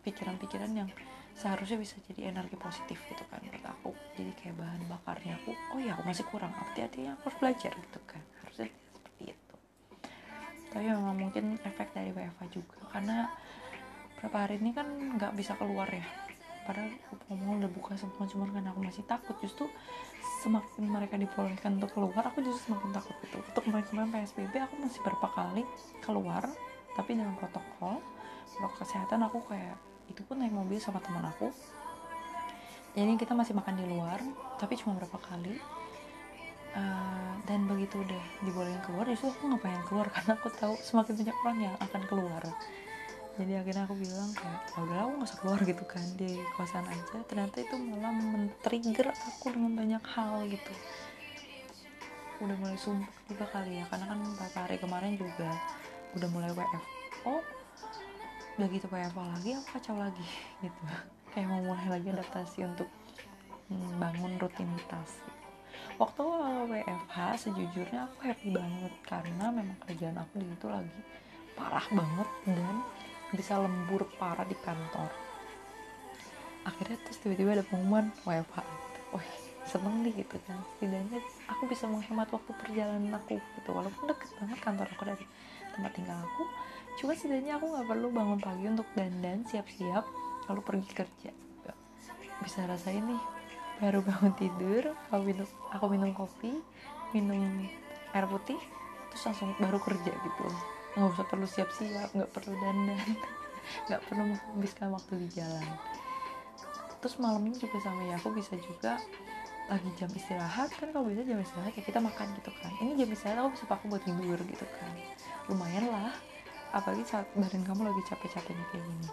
pikiran-pikiran 0.02 0.72
yang 0.74 0.90
seharusnya 1.36 1.78
bisa 1.80 1.96
jadi 2.12 2.32
energi 2.32 2.56
positif 2.60 3.00
gitu 3.08 3.24
kan 3.32 3.42
buat 3.42 3.66
aku. 3.66 3.92
Jadi 4.20 4.32
kayak 4.38 4.56
bahan 4.60 4.82
bakarnya 4.88 5.34
aku 5.42 5.52
oh 5.76 5.80
ya 5.80 5.96
aku 5.98 6.04
masih 6.06 6.26
kurang. 6.28 6.52
Arti 6.54 6.80
artinya 6.84 7.18
aku 7.18 7.32
harus 7.32 7.38
belajar 7.40 7.72
gitu 7.74 8.00
kan. 8.08 8.22
Harusnya 8.44 8.68
seperti 8.70 9.24
itu. 9.34 9.56
Tapi 10.72 10.86
memang 10.88 11.16
mungkin 11.18 11.46
efek 11.64 11.92
dari 11.96 12.12
WFA 12.14 12.46
juga. 12.52 12.78
Karena 12.92 13.28
beberapa 14.16 14.38
hari 14.38 14.56
ini 14.62 14.72
kan 14.76 14.88
nggak 15.18 15.34
bisa 15.34 15.58
keluar 15.58 15.90
ya. 15.90 16.06
Padahal 16.62 16.94
ngomong 17.26 17.66
udah 17.66 17.72
buka 17.74 17.98
semua 17.98 18.30
cuman 18.30 18.54
karena 18.54 18.70
aku 18.70 18.82
masih 18.86 19.04
takut 19.10 19.34
justru 19.42 19.66
semakin 20.46 20.86
mereka 20.86 21.18
dibolehkan 21.18 21.82
untuk 21.82 21.90
keluar 21.98 22.22
aku 22.22 22.46
justru 22.46 22.70
semakin 22.72 22.94
takut 22.94 23.16
gitu. 23.26 23.42
Untuk 23.42 23.62
kemarin-kemarin 23.66 24.10
PSBB 24.14 24.54
aku 24.62 24.76
masih 24.78 25.00
berapa 25.02 25.28
kali 25.34 25.64
keluar 26.06 26.46
tapi 26.92 27.16
dengan 27.18 27.34
protokol 27.40 28.04
protokol 28.62 28.78
kesehatan 28.84 29.26
aku 29.26 29.40
kayak 29.48 29.80
itu 30.12 30.22
pun 30.28 30.38
naik 30.44 30.52
mobil 30.52 30.78
sama 30.78 31.00
teman 31.00 31.24
aku. 31.24 31.50
Jadi 32.92 33.16
kita 33.16 33.32
masih 33.32 33.56
makan 33.56 33.80
di 33.80 33.86
luar 33.88 34.20
tapi 34.60 34.76
cuma 34.76 35.00
berapa 35.00 35.16
kali. 35.16 35.56
Uh, 36.72 37.36
dan 37.44 37.68
begitu 37.68 38.00
udah 38.00 38.24
dibolehin 38.48 38.80
keluar 38.88 39.04
justru 39.04 39.28
aku 39.28 39.44
nggak 39.44 39.60
pengen 39.60 39.84
keluar 39.92 40.08
karena 40.16 40.40
aku 40.40 40.48
tahu 40.56 40.80
semakin 40.80 41.20
banyak 41.20 41.38
orang 41.44 41.58
yang 41.60 41.76
akan 41.80 42.02
keluar. 42.08 42.44
Jadi 43.40 43.54
akhirnya 43.56 43.84
aku 43.88 43.96
bilang 43.96 44.30
kayak 44.36 44.60
ya 44.76 44.80
udahlah 44.84 45.04
aku 45.08 45.12
nggak 45.16 45.30
usah 45.32 45.40
keluar 45.40 45.60
gitu 45.72 45.84
kan 45.88 46.06
di 46.20 46.32
kosan 46.60 46.86
aja. 46.88 47.18
Ternyata 47.28 47.58
itu 47.64 47.76
malah 47.80 48.12
men-trigger 48.12 49.08
aku 49.16 49.56
dengan 49.56 49.72
banyak 49.80 50.04
hal 50.04 50.48
gitu. 50.52 50.74
Udah 52.44 52.56
mulai 52.60 52.76
sumpah 52.76 53.12
juga 53.32 53.46
kali 53.52 53.80
ya 53.80 53.86
karena 53.88 54.06
kan 54.12 54.20
beberapa 54.20 54.58
hari 54.68 54.78
kemarin 54.80 55.14
juga 55.16 55.50
udah 56.12 56.30
mulai 56.32 56.52
WFO 56.52 57.61
udah 58.60 58.68
gitu 58.68 58.88
WFO 58.92 59.24
lagi 59.24 59.50
aku 59.56 59.68
kacau 59.80 59.96
lagi 59.96 60.26
gitu. 60.64 60.82
Kayak 61.32 61.48
mau 61.48 61.62
mulai 61.64 61.88
lagi 61.88 62.08
adaptasi 62.12 62.68
untuk 62.68 62.90
bangun 63.72 64.36
rutinitas. 64.36 65.24
Waktu 65.96 66.24
WFH 66.68 67.18
sejujurnya 67.48 68.10
aku 68.10 68.18
happy 68.28 68.50
banget 68.52 68.94
karena 69.08 69.46
memang 69.54 69.78
kerjaan 69.88 70.20
aku 70.20 70.44
di 70.44 70.48
situ 70.52 70.68
lagi 70.68 71.02
parah 71.56 71.86
banget 71.94 72.30
dan 72.48 72.76
bisa 73.32 73.56
lembur 73.56 74.04
parah 74.20 74.44
di 74.44 74.58
kantor. 74.60 75.08
Akhirnya 76.68 76.98
terus 77.08 77.18
tiba-tiba 77.24 77.56
ada 77.56 77.66
pengumuman 77.66 78.12
WFH 78.28 78.60
wah 79.16 79.26
seneng 79.64 80.04
nih 80.04 80.26
gitu 80.26 80.36
kan. 80.44 80.60
Setidaknya 80.76 81.24
aku 81.48 81.64
bisa 81.72 81.88
menghemat 81.88 82.28
waktu 82.28 82.52
perjalanan 82.60 83.16
aku 83.16 83.40
gitu. 83.40 83.70
Walaupun 83.72 84.12
deket 84.12 84.30
banget 84.36 84.60
kantor 84.60 84.88
aku 84.92 85.04
dari 85.08 85.26
tempat 85.72 85.92
tinggal 85.96 86.20
aku 86.20 86.44
cuma 87.02 87.18
setidaknya 87.18 87.58
aku 87.58 87.66
nggak 87.66 87.88
perlu 87.90 88.08
bangun 88.14 88.38
pagi 88.38 88.70
untuk 88.70 88.86
dandan 88.94 89.42
siap-siap 89.50 90.06
lalu 90.46 90.62
pergi 90.62 90.92
kerja. 90.94 91.32
Bisa 92.46 92.70
rasain 92.70 93.02
nih 93.02 93.22
baru 93.82 94.06
bangun 94.06 94.38
tidur 94.38 94.94
aku 95.10 95.26
minum 95.26 95.48
aku 95.74 95.86
minum 95.90 96.14
kopi 96.14 96.54
minum 97.18 97.66
air 98.14 98.30
putih 98.30 98.62
terus 99.10 99.24
langsung 99.26 99.58
baru 99.58 99.82
kerja 99.82 100.14
gitu. 100.14 100.46
Nggak 100.94 101.10
usah 101.18 101.26
perlu 101.26 101.48
siap-siap 101.50 102.14
nggak 102.14 102.30
perlu 102.30 102.54
dandan 102.54 103.10
nggak 103.90 104.02
perlu 104.06 104.22
menghabiskan 104.30 104.94
waktu 104.94 105.14
di 105.26 105.42
jalan. 105.42 105.66
Terus 107.02 107.18
malamnya 107.18 107.58
juga 107.58 107.82
sama 107.82 108.06
ya 108.06 108.22
aku 108.22 108.30
bisa 108.30 108.54
juga 108.62 109.02
lagi 109.66 109.90
jam 109.98 110.10
istirahat. 110.14 110.70
Kan 110.78 110.94
kalau 110.94 111.10
bisa 111.10 111.26
jam 111.26 111.42
istirahat 111.42 111.74
ya 111.74 111.82
kita 111.82 111.98
makan 111.98 112.30
gitu 112.38 112.54
kan. 112.62 112.70
Ini 112.78 112.94
jam 112.94 113.10
istirahat 113.10 113.42
aku 113.42 113.58
bisa 113.58 113.66
pakai 113.66 113.86
buat 113.90 114.04
tidur 114.06 114.38
gitu 114.38 114.66
kan. 114.70 114.94
Lumayan 115.50 115.90
lah 115.90 116.14
apalagi 116.72 117.04
saat 117.04 117.28
badan 117.36 117.64
kamu 117.68 117.92
lagi 117.92 118.02
capek-capeknya 118.08 118.66
kayak 118.72 118.84
gini. 118.84 119.10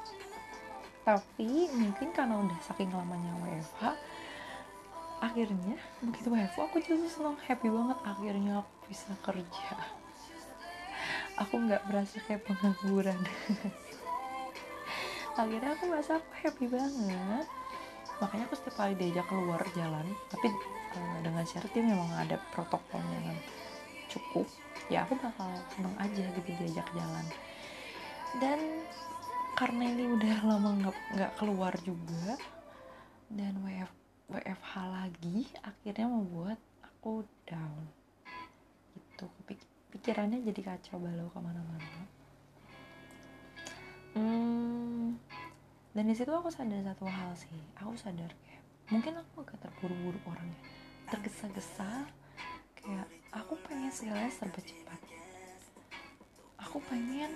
Tapi 1.03 1.51
mungkin 1.75 2.09
karena 2.15 2.35
udah 2.39 2.59
saking 2.63 2.93
lamanya 2.93 3.33
WFH 3.43 3.83
akhirnya 5.19 5.75
begitu 5.99 6.31
WFH 6.31 6.59
aku 6.63 6.79
jadi 6.79 7.07
senang 7.11 7.39
happy 7.43 7.69
banget. 7.71 7.99
Akhirnya 8.07 8.53
aku 8.63 8.73
bisa 8.87 9.11
kerja. 9.27 9.71
Aku 11.43 11.55
nggak 11.59 11.83
merasa 11.87 12.19
kayak 12.27 12.47
pengangguran. 12.47 13.21
Akhirnya 15.39 15.71
aku 15.79 15.85
merasa 15.87 16.19
aku 16.19 16.31
happy 16.43 16.67
banget. 16.67 17.47
Makanya 18.19 18.51
aku 18.51 18.55
setiap 18.59 18.75
kali 18.83 18.99
diajak 18.99 19.27
keluar 19.31 19.63
jalan 19.79 20.07
tapi 20.27 20.51
uh, 20.99 21.19
dengan 21.23 21.47
syarat 21.47 21.71
dia 21.71 21.85
memang 21.87 22.11
ada 22.19 22.37
protokolnya 22.51 23.19
yang 23.23 23.39
cukup 24.09 24.47
ya 24.89 25.05
aku 25.05 25.15
bakal 25.21 25.49
seneng 25.77 25.95
aja 26.01 26.25
gitu 26.33 26.51
diajak 26.57 26.89
jalan 26.97 27.27
dan 28.37 28.61
karena 29.57 29.85
ini 29.89 30.05
udah 30.13 30.37
lama 30.45 30.71
nggak 30.85 30.97
nggak 31.17 31.33
keluar 31.41 31.73
juga 31.81 32.37
dan 33.33 33.57
WF, 33.65 33.91
WFH 34.29 34.73
lagi 34.85 35.49
akhirnya 35.65 36.07
membuat 36.07 36.61
aku 36.85 37.25
down. 37.49 37.89
Gitu. 38.93 39.25
Pikirannya 39.89 40.45
jadi 40.45 40.61
kacau 40.77 41.01
balau 41.01 41.33
ke 41.33 41.39
mana-mana. 41.41 42.01
Hmm, 44.13 45.17
dan 45.97 46.05
di 46.05 46.13
situ 46.13 46.29
aku 46.29 46.53
sadar 46.53 46.85
satu 46.85 47.09
hal 47.09 47.33
sih. 47.33 47.57
Aku 47.81 47.97
sadar 47.97 48.29
kayak 48.45 48.63
mungkin 48.89 49.21
aku 49.21 49.45
agak 49.45 49.61
terburu-buru 49.65 50.21
orangnya 50.29 50.61
tergesa-gesa 51.09 52.09
kayak 52.77 53.09
aku 53.33 53.57
pengen 53.65 53.93
segalanya 53.93 54.33
serba 54.33 54.61
cepat 54.61 55.01
aku 56.61 56.85
pengen 56.89 57.33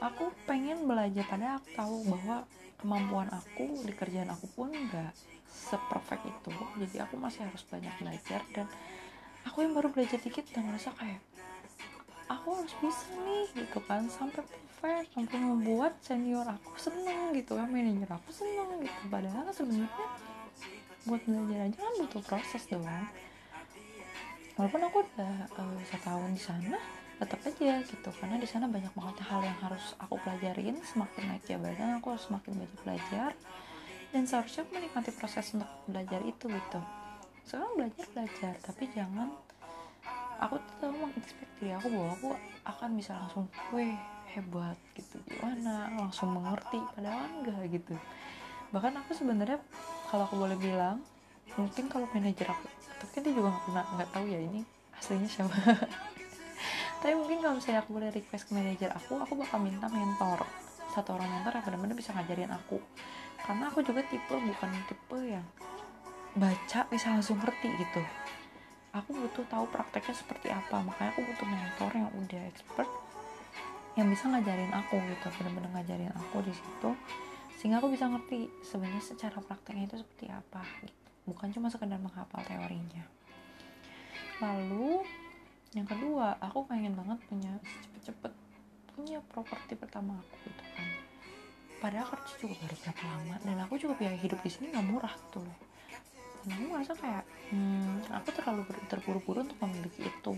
aku 0.00 0.30
pengen 0.48 0.86
belajar 0.88 1.24
pada 1.28 1.58
aku 1.58 1.68
tahu 1.74 1.96
bahwa 2.10 2.36
kemampuan 2.80 3.28
aku 3.30 3.80
di 3.86 3.92
kerjaan 3.94 4.30
aku 4.32 4.46
pun 4.52 4.68
nggak 4.70 5.12
seperfect 5.48 6.24
itu. 6.26 6.52
Jadi 6.82 6.96
aku 7.00 7.14
masih 7.20 7.46
harus 7.46 7.62
banyak 7.68 7.94
belajar 8.02 8.40
dan 8.52 8.66
aku 9.46 9.62
yang 9.62 9.72
baru 9.72 9.88
belajar 9.92 10.18
dikit 10.18 10.44
dan 10.50 10.66
merasa 10.66 10.90
kayak 10.98 11.22
aku 12.26 12.60
harus 12.60 12.74
bisa 12.82 13.08
nih 13.22 13.46
gitu 13.64 13.78
kan. 13.84 14.06
Sampai 14.10 14.42
perfect 14.44 15.16
sampai 15.16 15.38
membuat 15.40 15.96
senior 16.04 16.44
aku 16.44 16.76
seneng 16.76 17.32
gitu 17.32 17.56
kan 17.56 17.68
manajer 17.72 18.10
aku 18.10 18.30
seneng 18.34 18.84
gitu. 18.84 19.00
Padahal 19.08 19.48
sebenarnya 19.54 20.06
buat 21.04 21.20
belajar 21.24 21.58
aja 21.68 21.78
kan 21.80 21.94
butuh 22.00 22.22
proses 22.24 22.62
dong. 22.68 22.84
Walaupun 24.54 24.82
aku 24.86 25.02
udah 25.02 25.34
uh, 25.58 25.78
setahun 25.88 26.30
di 26.30 26.42
sana 26.42 26.78
tetap 27.20 27.40
aja 27.46 27.82
gitu. 27.84 28.10
Karena 28.20 28.36
di 28.36 28.48
sana 28.48 28.66
banyak 28.66 28.92
banget 28.94 29.16
hal 29.26 29.40
yang 29.42 29.58
harus 29.62 29.94
aku 30.00 30.18
pelajarin. 30.22 30.76
Semakin 30.82 31.22
naik 31.30 31.44
jabatan 31.46 31.98
aku 31.98 32.14
harus 32.14 32.24
semakin 32.26 32.50
banyak 32.58 32.80
belajar. 32.82 33.30
Dan 34.14 34.22
seharusnya 34.30 34.62
aku 34.66 34.72
menikmati 34.78 35.10
proses 35.14 35.46
untuk 35.54 35.70
belajar 35.90 36.20
itu 36.22 36.44
gitu. 36.46 36.80
Sekarang 37.46 37.72
belajar 37.74 38.06
belajar. 38.14 38.54
Tapi 38.62 38.82
jangan 38.94 39.28
aku 40.38 40.58
tuh 40.82 40.90
mengekspek 40.90 41.48
diri 41.58 41.72
aku 41.74 41.86
bahwa 41.90 42.10
aku 42.14 42.30
akan 42.66 42.90
bisa 42.98 43.12
langsung 43.18 43.46
weh 43.74 43.94
hebat 44.34 44.78
gitu. 44.94 45.18
Gimana? 45.26 45.90
Langsung 45.94 46.34
mengerti. 46.34 46.78
Padahal 46.94 47.26
enggak 47.42 47.62
gitu. 47.70 47.94
Bahkan 48.70 48.92
aku 49.02 49.14
sebenarnya 49.14 49.58
kalau 50.10 50.26
aku 50.26 50.34
boleh 50.38 50.58
bilang 50.58 51.02
mungkin 51.54 51.86
kalau 51.86 52.06
manajer 52.10 52.50
aku 52.50 52.66
tapi 52.98 53.20
dia 53.20 53.32
juga 53.36 53.52
nggak 53.52 53.64
pernah 53.68 53.84
nggak 53.94 54.10
tahu 54.10 54.26
ya 54.26 54.40
ini 54.40 54.60
aslinya 54.96 55.28
siapa 55.28 55.54
tapi 57.04 57.20
mungkin 57.20 57.44
kalau 57.44 57.60
misalnya 57.60 57.84
aku 57.84 58.00
boleh 58.00 58.08
request 58.08 58.48
ke 58.48 58.56
manajer 58.56 58.88
aku 58.96 59.20
aku 59.20 59.36
bakal 59.36 59.60
minta 59.60 59.92
mentor. 59.92 60.40
Satu 60.88 61.12
orang 61.12 61.28
mentor 61.28 61.52
yang 61.52 61.64
benar-benar 61.68 61.96
bisa 62.00 62.16
ngajarin 62.16 62.48
aku. 62.48 62.80
Karena 63.44 63.68
aku 63.68 63.84
juga 63.84 64.00
tipe 64.08 64.32
bukan 64.32 64.70
tipe 64.88 65.18
yang 65.20 65.44
baca 66.32 66.88
bisa 66.88 67.12
langsung 67.12 67.36
ngerti 67.44 67.68
gitu. 67.76 68.00
Aku 68.96 69.12
butuh 69.12 69.44
tahu 69.52 69.68
prakteknya 69.68 70.16
seperti 70.16 70.48
apa. 70.48 70.80
Makanya 70.80 71.12
aku 71.12 71.28
butuh 71.28 71.44
mentor 71.44 71.90
yang 71.92 72.08
udah 72.16 72.42
expert 72.48 72.88
yang 74.00 74.08
bisa 74.08 74.24
ngajarin 74.32 74.72
aku 74.72 74.96
gitu. 74.96 75.28
Bener-bener 75.36 75.68
ngajarin 75.76 76.14
aku 76.16 76.40
di 76.40 76.56
situ 76.56 76.90
sehingga 77.60 77.84
aku 77.84 77.92
bisa 77.92 78.08
ngerti 78.08 78.48
sebenarnya 78.64 79.04
secara 79.04 79.44
prakteknya 79.44 79.92
itu 79.92 80.00
seperti 80.00 80.32
apa 80.32 80.64
gitu. 80.80 81.04
bukan 81.28 81.52
cuma 81.52 81.68
sekedar 81.68 82.00
menghafal 82.00 82.40
teorinya. 82.48 83.04
Lalu 84.40 85.04
yang 85.74 85.90
kedua 85.90 86.38
aku 86.38 86.70
pengen 86.70 86.94
banget 86.94 87.18
punya 87.26 87.50
cepet-cepet 87.82 88.32
punya 88.94 89.18
properti 89.26 89.74
pertama 89.74 90.22
aku 90.22 90.34
gitu 90.46 90.64
kan. 90.78 90.88
Padahal 91.82 92.06
kerja 92.14 92.34
juga 92.38 92.54
baru 92.62 92.76
berapa 92.78 93.02
lama 93.02 93.34
dan 93.42 93.56
aku 93.66 93.74
juga 93.82 93.94
biaya 93.98 94.14
hidup 94.14 94.38
di 94.38 94.50
sini 94.54 94.70
nggak 94.70 94.86
murah 94.86 95.10
gitu 95.10 95.42
loh. 95.42 95.58
Dan 96.46 96.50
aku 96.54 96.64
merasa 96.70 96.92
kayak 96.94 97.24
hmm, 97.50 98.06
aku 98.06 98.28
terlalu 98.38 98.62
terburu-buru 98.86 99.38
untuk 99.42 99.58
memiliki 99.66 100.06
itu. 100.06 100.32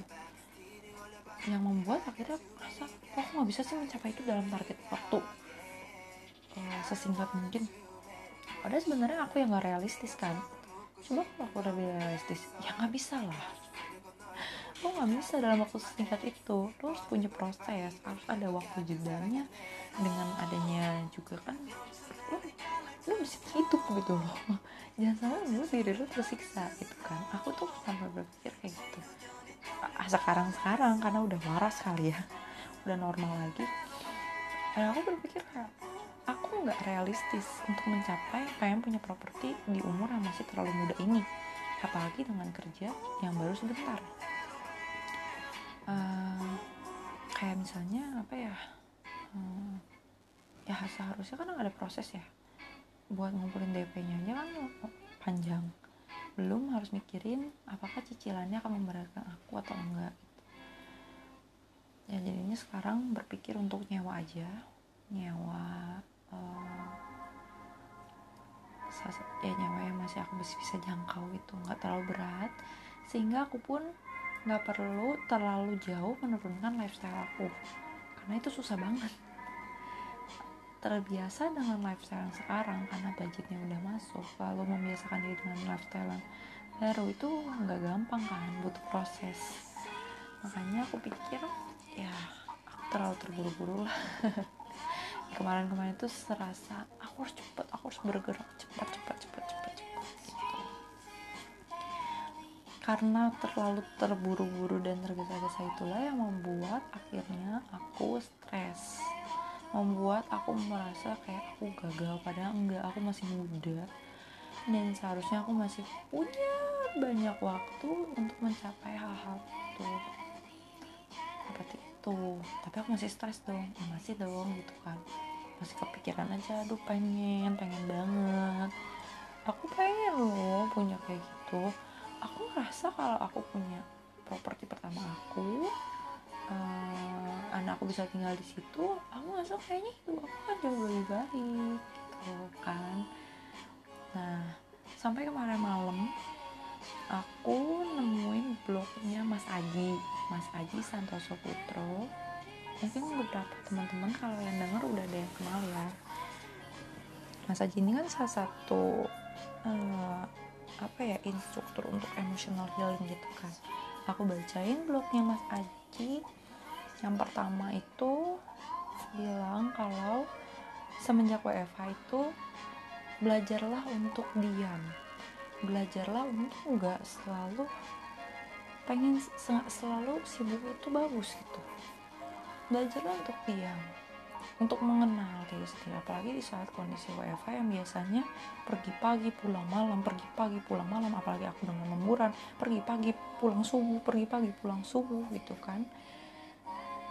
Yang 1.45 1.63
membuat 1.63 2.01
akhirnya 2.09 2.41
merasa 2.57 2.89
kok 2.89 3.21
aku 3.21 3.31
nggak 3.37 3.49
bisa 3.53 3.61
sih 3.61 3.77
mencapai 3.77 4.11
itu 4.17 4.23
dalam 4.25 4.49
target 4.49 4.79
waktu 4.89 5.19
uh, 6.57 6.81
sesingkat 6.89 7.29
mungkin. 7.37 7.69
Padahal 8.65 8.83
sebenarnya 8.83 9.19
aku 9.29 9.45
yang 9.45 9.53
nggak 9.53 9.69
realistis 9.69 10.17
kan. 10.17 10.41
Coba 11.05 11.29
kalau 11.29 11.45
aku 11.45 11.57
udah 11.61 11.75
realistis 11.77 12.49
ya 12.65 12.73
nggak 12.73 12.91
bisa 12.97 13.21
lah 13.21 13.66
lo 14.85 14.93
nggak 14.93 15.09
bisa 15.17 15.35
dalam 15.41 15.65
waktu 15.65 15.79
singkat 15.81 16.21
itu. 16.27 16.59
Lo 16.69 16.85
harus 16.85 17.05
punya 17.09 17.29
proses. 17.33 17.97
Harus 18.05 18.25
ada 18.29 18.47
waktu 18.53 18.79
jedanya 18.85 19.45
dengan 19.97 20.29
adanya 20.45 21.01
juga 21.17 21.41
kan 21.41 21.57
lo 22.29 22.37
lo 23.07 23.13
mesti 23.23 23.39
hidup 23.55 23.83
gitu 24.03 24.13
loh. 24.19 24.37
Jangan 25.01 25.17
sampai 25.17 25.57
lo 25.57 25.65
diri 25.69 25.93
lo 25.95 26.05
tersiksa 26.11 26.69
gitu 26.77 26.97
kan. 27.07 27.21
Aku 27.41 27.55
tuh 27.55 27.71
sampai 27.87 28.09
berpikir 28.13 28.53
kayak 28.61 28.75
gitu. 28.75 29.01
Sekarang 30.11 30.49
sekarang 30.53 30.95
karena 31.01 31.21
udah 31.23 31.39
waras 31.49 31.81
kali 31.81 32.13
ya. 32.13 32.21
Udah 32.87 32.97
normal 32.99 33.31
lagi. 33.43 33.67
Dan 34.79 34.95
aku 34.95 35.01
berpikir 35.03 35.43
kayak 35.51 35.71
aku 36.27 36.67
nggak 36.67 36.79
realistis 36.87 37.47
untuk 37.67 37.87
mencapai 37.91 38.47
pengen 38.63 38.79
punya 38.83 39.01
properti 39.03 39.55
di 39.67 39.81
umur 39.83 40.11
yang 40.11 40.23
masih 40.23 40.45
terlalu 40.51 40.71
muda 40.75 40.95
ini. 41.03 41.23
Apalagi 41.83 42.27
dengan 42.27 42.51
kerja 42.51 42.91
yang 43.23 43.35
baru 43.39 43.55
sebentar 43.55 43.99
uh, 45.87 46.55
kayak 47.33 47.57
misalnya 47.63 48.03
apa 48.23 48.35
ya 48.35 48.55
uh, 49.35 49.75
ya 50.67 50.75
ya 50.75 50.87
seharusnya 50.91 51.37
kan 51.39 51.49
ada 51.55 51.71
proses 51.71 52.11
ya. 52.11 52.25
Buat 53.07 53.39
ngumpulin 53.39 53.71
DP-nya 53.71 54.19
aja 54.27 54.33
kan 54.43 54.49
panjang. 55.23 55.65
Belum 56.35 56.75
harus 56.75 56.91
mikirin 56.91 57.55
apakah 57.71 58.03
cicilannya 58.03 58.59
akan 58.59 58.83
memberatkan 58.83 59.25
aku 59.25 59.63
atau 59.63 59.75
enggak 59.79 60.15
ya 62.07 62.23
jadinya 62.23 62.55
sekarang 62.55 63.15
berpikir 63.15 63.59
untuk 63.59 63.83
nyewa 63.91 64.23
aja. 64.23 64.47
Nyewa 65.11 65.99
uh, 66.31 66.91
ya 69.43 69.53
nyewa 69.55 69.81
yang 69.87 69.99
masih 70.03 70.23
aku 70.23 70.43
bisa 70.43 70.79
jangkau 70.83 71.31
itu 71.35 71.55
nggak 71.67 71.79
terlalu 71.83 72.15
berat. 72.15 72.53
Sehingga 73.07 73.47
aku 73.47 73.59
pun 73.63 73.83
nggak 74.47 74.63
perlu 74.63 75.19
terlalu 75.27 75.75
jauh 75.83 76.15
menurunkan 76.23 76.79
lifestyle 76.79 77.27
aku 77.27 77.51
karena 78.15 78.39
itu 78.39 78.51
susah 78.51 78.79
banget. 78.79 79.11
Terbiasa 80.79 81.51
dengan 81.51 81.83
lifestyle 81.83 82.31
yang 82.31 82.35
sekarang 82.35 82.87
karena 82.87 83.11
budgetnya 83.19 83.59
udah 83.59 83.81
masuk 83.83 84.27
lalu 84.39 84.63
membiasakan 84.71 85.19
diri 85.19 85.35
dengan 85.43 85.75
lifestyle 85.75 86.11
yang 86.15 86.25
baru 86.79 87.05
itu 87.11 87.29
nggak 87.43 87.81
gampang 87.83 88.23
kan 88.23 88.51
butuh 88.63 88.85
proses. 88.91 89.39
Makanya 90.47 90.87
aku 90.87 91.03
pikir 91.03 91.43
ya 91.99 92.15
aku 92.71 92.83
terlalu 92.95 93.17
terburu-buru 93.19 93.77
lah. 93.83 93.99
Kemarin-kemarin 95.39 95.99
itu 95.99 96.07
serasa 96.07 96.87
aku 97.03 97.27
harus 97.27 97.35
cepet 97.35 97.67
aku 97.75 97.91
harus 97.91 98.01
bergerak 98.07 98.49
cepat 98.63 98.87
karena 102.87 103.35
terlalu 103.43 103.83
terburu-buru 103.99 104.79
dan 104.79 105.03
tergesa-gesa 105.03 105.75
itulah 105.75 105.99
yang 105.99 106.23
membuat 106.23 106.87
akhirnya 106.95 107.59
aku 107.75 108.23
stres. 108.23 109.03
Membuat 109.75 110.23
aku 110.31 110.55
merasa 110.71 111.19
kayak 111.27 111.43
aku 111.59 111.75
gagal 111.83 112.23
padahal 112.23 112.55
enggak 112.55 112.87
aku 112.87 113.03
masih 113.03 113.27
muda. 113.35 113.91
Dan 114.71 114.95
seharusnya 114.95 115.43
aku 115.43 115.51
masih 115.51 115.83
punya 116.15 116.55
banyak 117.03 117.37
waktu 117.43 117.91
untuk 118.15 118.39
mencapai 118.39 118.95
hal-hal 118.95 119.37
itu. 119.43 119.87
Seperti 121.43 121.77
itu. 121.83 122.19
Tapi 122.39 122.77
aku 122.87 122.89
masih 122.95 123.11
stres 123.11 123.43
dong. 123.43 123.67
Ya 123.67 123.85
masih 123.91 124.15
dong 124.15 124.55
gitu 124.55 124.75
kan. 124.87 124.95
Masih 125.59 125.75
kepikiran 125.83 126.31
aja 126.31 126.63
aduh 126.63 126.79
pengen 126.87 127.59
pengen 127.59 127.83
banget. 127.91 128.71
Aku 129.43 129.67
pengen 129.75 130.15
loh 130.23 130.71
punya 130.71 130.95
kayak 131.03 131.19
gitu 131.19 131.75
aku 132.27 132.41
ngerasa 132.51 132.87
kalau 132.99 133.19
aku 133.23 133.39
punya 133.55 133.79
properti 134.27 134.67
pertama 134.67 134.99
aku 134.99 135.71
uh, 136.51 137.39
anak 137.55 137.79
aku 137.79 137.95
bisa 137.95 138.03
tinggal 138.11 138.35
di 138.35 138.43
situ 138.43 138.85
aku 139.15 139.27
ngerasa 139.31 139.55
kayaknya 139.63 139.93
hidup 140.03 140.27
aku 140.27 140.39
kan 140.43 140.57
jauh 140.59 140.81
lebih 140.83 141.05
baik 141.07 141.79
gitu 142.27 142.35
kan. 142.59 142.97
Nah 144.19 144.43
sampai 144.99 145.31
kemarin 145.31 145.61
malam 145.63 145.99
aku 147.07 147.87
nemuin 147.95 148.59
blognya 148.67 149.23
Mas 149.23 149.47
Aji 149.47 149.95
Mas 150.27 150.47
Aji 150.59 150.79
Santoso 150.83 151.39
Putro. 151.39 152.11
Mungkin 152.77 153.03
beberapa 153.25 153.55
teman-teman 153.71 154.11
kalau 154.19 154.37
yang 154.43 154.59
denger 154.61 154.83
udah 154.85 155.05
ada 155.07 155.17
yang 155.17 155.33
kenal 155.39 155.61
ya. 155.71 155.87
Mas 157.47 157.63
Aji 157.63 157.79
ini 157.79 157.95
kan 157.95 158.07
salah 158.11 158.33
satu 158.43 159.07
uh, 159.63 160.23
apa 160.81 161.01
ya 161.01 161.19
instruktur 161.25 161.89
untuk 161.89 162.09
emotional 162.21 162.69
healing 162.77 163.05
gitu 163.09 163.29
kan. 163.39 163.53
Aku 164.07 164.23
bacain 164.29 164.85
blognya 164.85 165.23
Mas 165.25 165.43
Aji. 165.51 166.21
Yang 167.01 167.15
pertama 167.21 167.73
itu 167.75 168.41
bilang 169.17 169.73
kalau 169.77 170.29
semenjak 171.01 171.41
WFH 171.45 171.93
itu 171.93 172.21
belajarlah 173.21 173.85
untuk 173.93 174.27
diam. 174.37 174.83
Belajarlah 175.65 176.25
untuk 176.29 176.63
nggak 176.77 177.01
selalu 177.05 177.65
pengen 178.87 179.19
selalu 179.67 180.23
sibuk 180.23 180.63
itu 180.63 180.89
bagus 180.93 181.35
gitu. 181.35 181.61
Belajarlah 182.71 183.15
untuk 183.19 183.39
diam 183.49 183.96
untuk 184.57 184.81
mengenal 184.81 185.45
diri 185.49 185.67
sendiri. 185.69 186.01
Apalagi 186.01 186.31
di 186.33 186.43
saat 186.45 186.69
kondisi 186.73 187.13
WFH 187.13 187.47
yang 187.53 187.69
biasanya 187.69 188.23
pergi 188.65 188.93
pagi 188.99 189.29
pulang 189.29 189.67
malam 189.69 190.01
pergi 190.01 190.27
pagi 190.33 190.59
pulang 190.65 190.89
malam 190.89 191.13
apalagi 191.13 191.45
aku 191.45 191.69
dengan 191.69 191.93
lemburan 191.93 192.33
pergi 192.57 192.81
pagi 192.81 193.11
pulang 193.13 193.61
subuh 193.61 194.01
pergi 194.01 194.27
pagi 194.27 194.51
pulang 194.51 194.81
subuh 194.81 195.29
gitu 195.33 195.55
kan. 195.61 195.85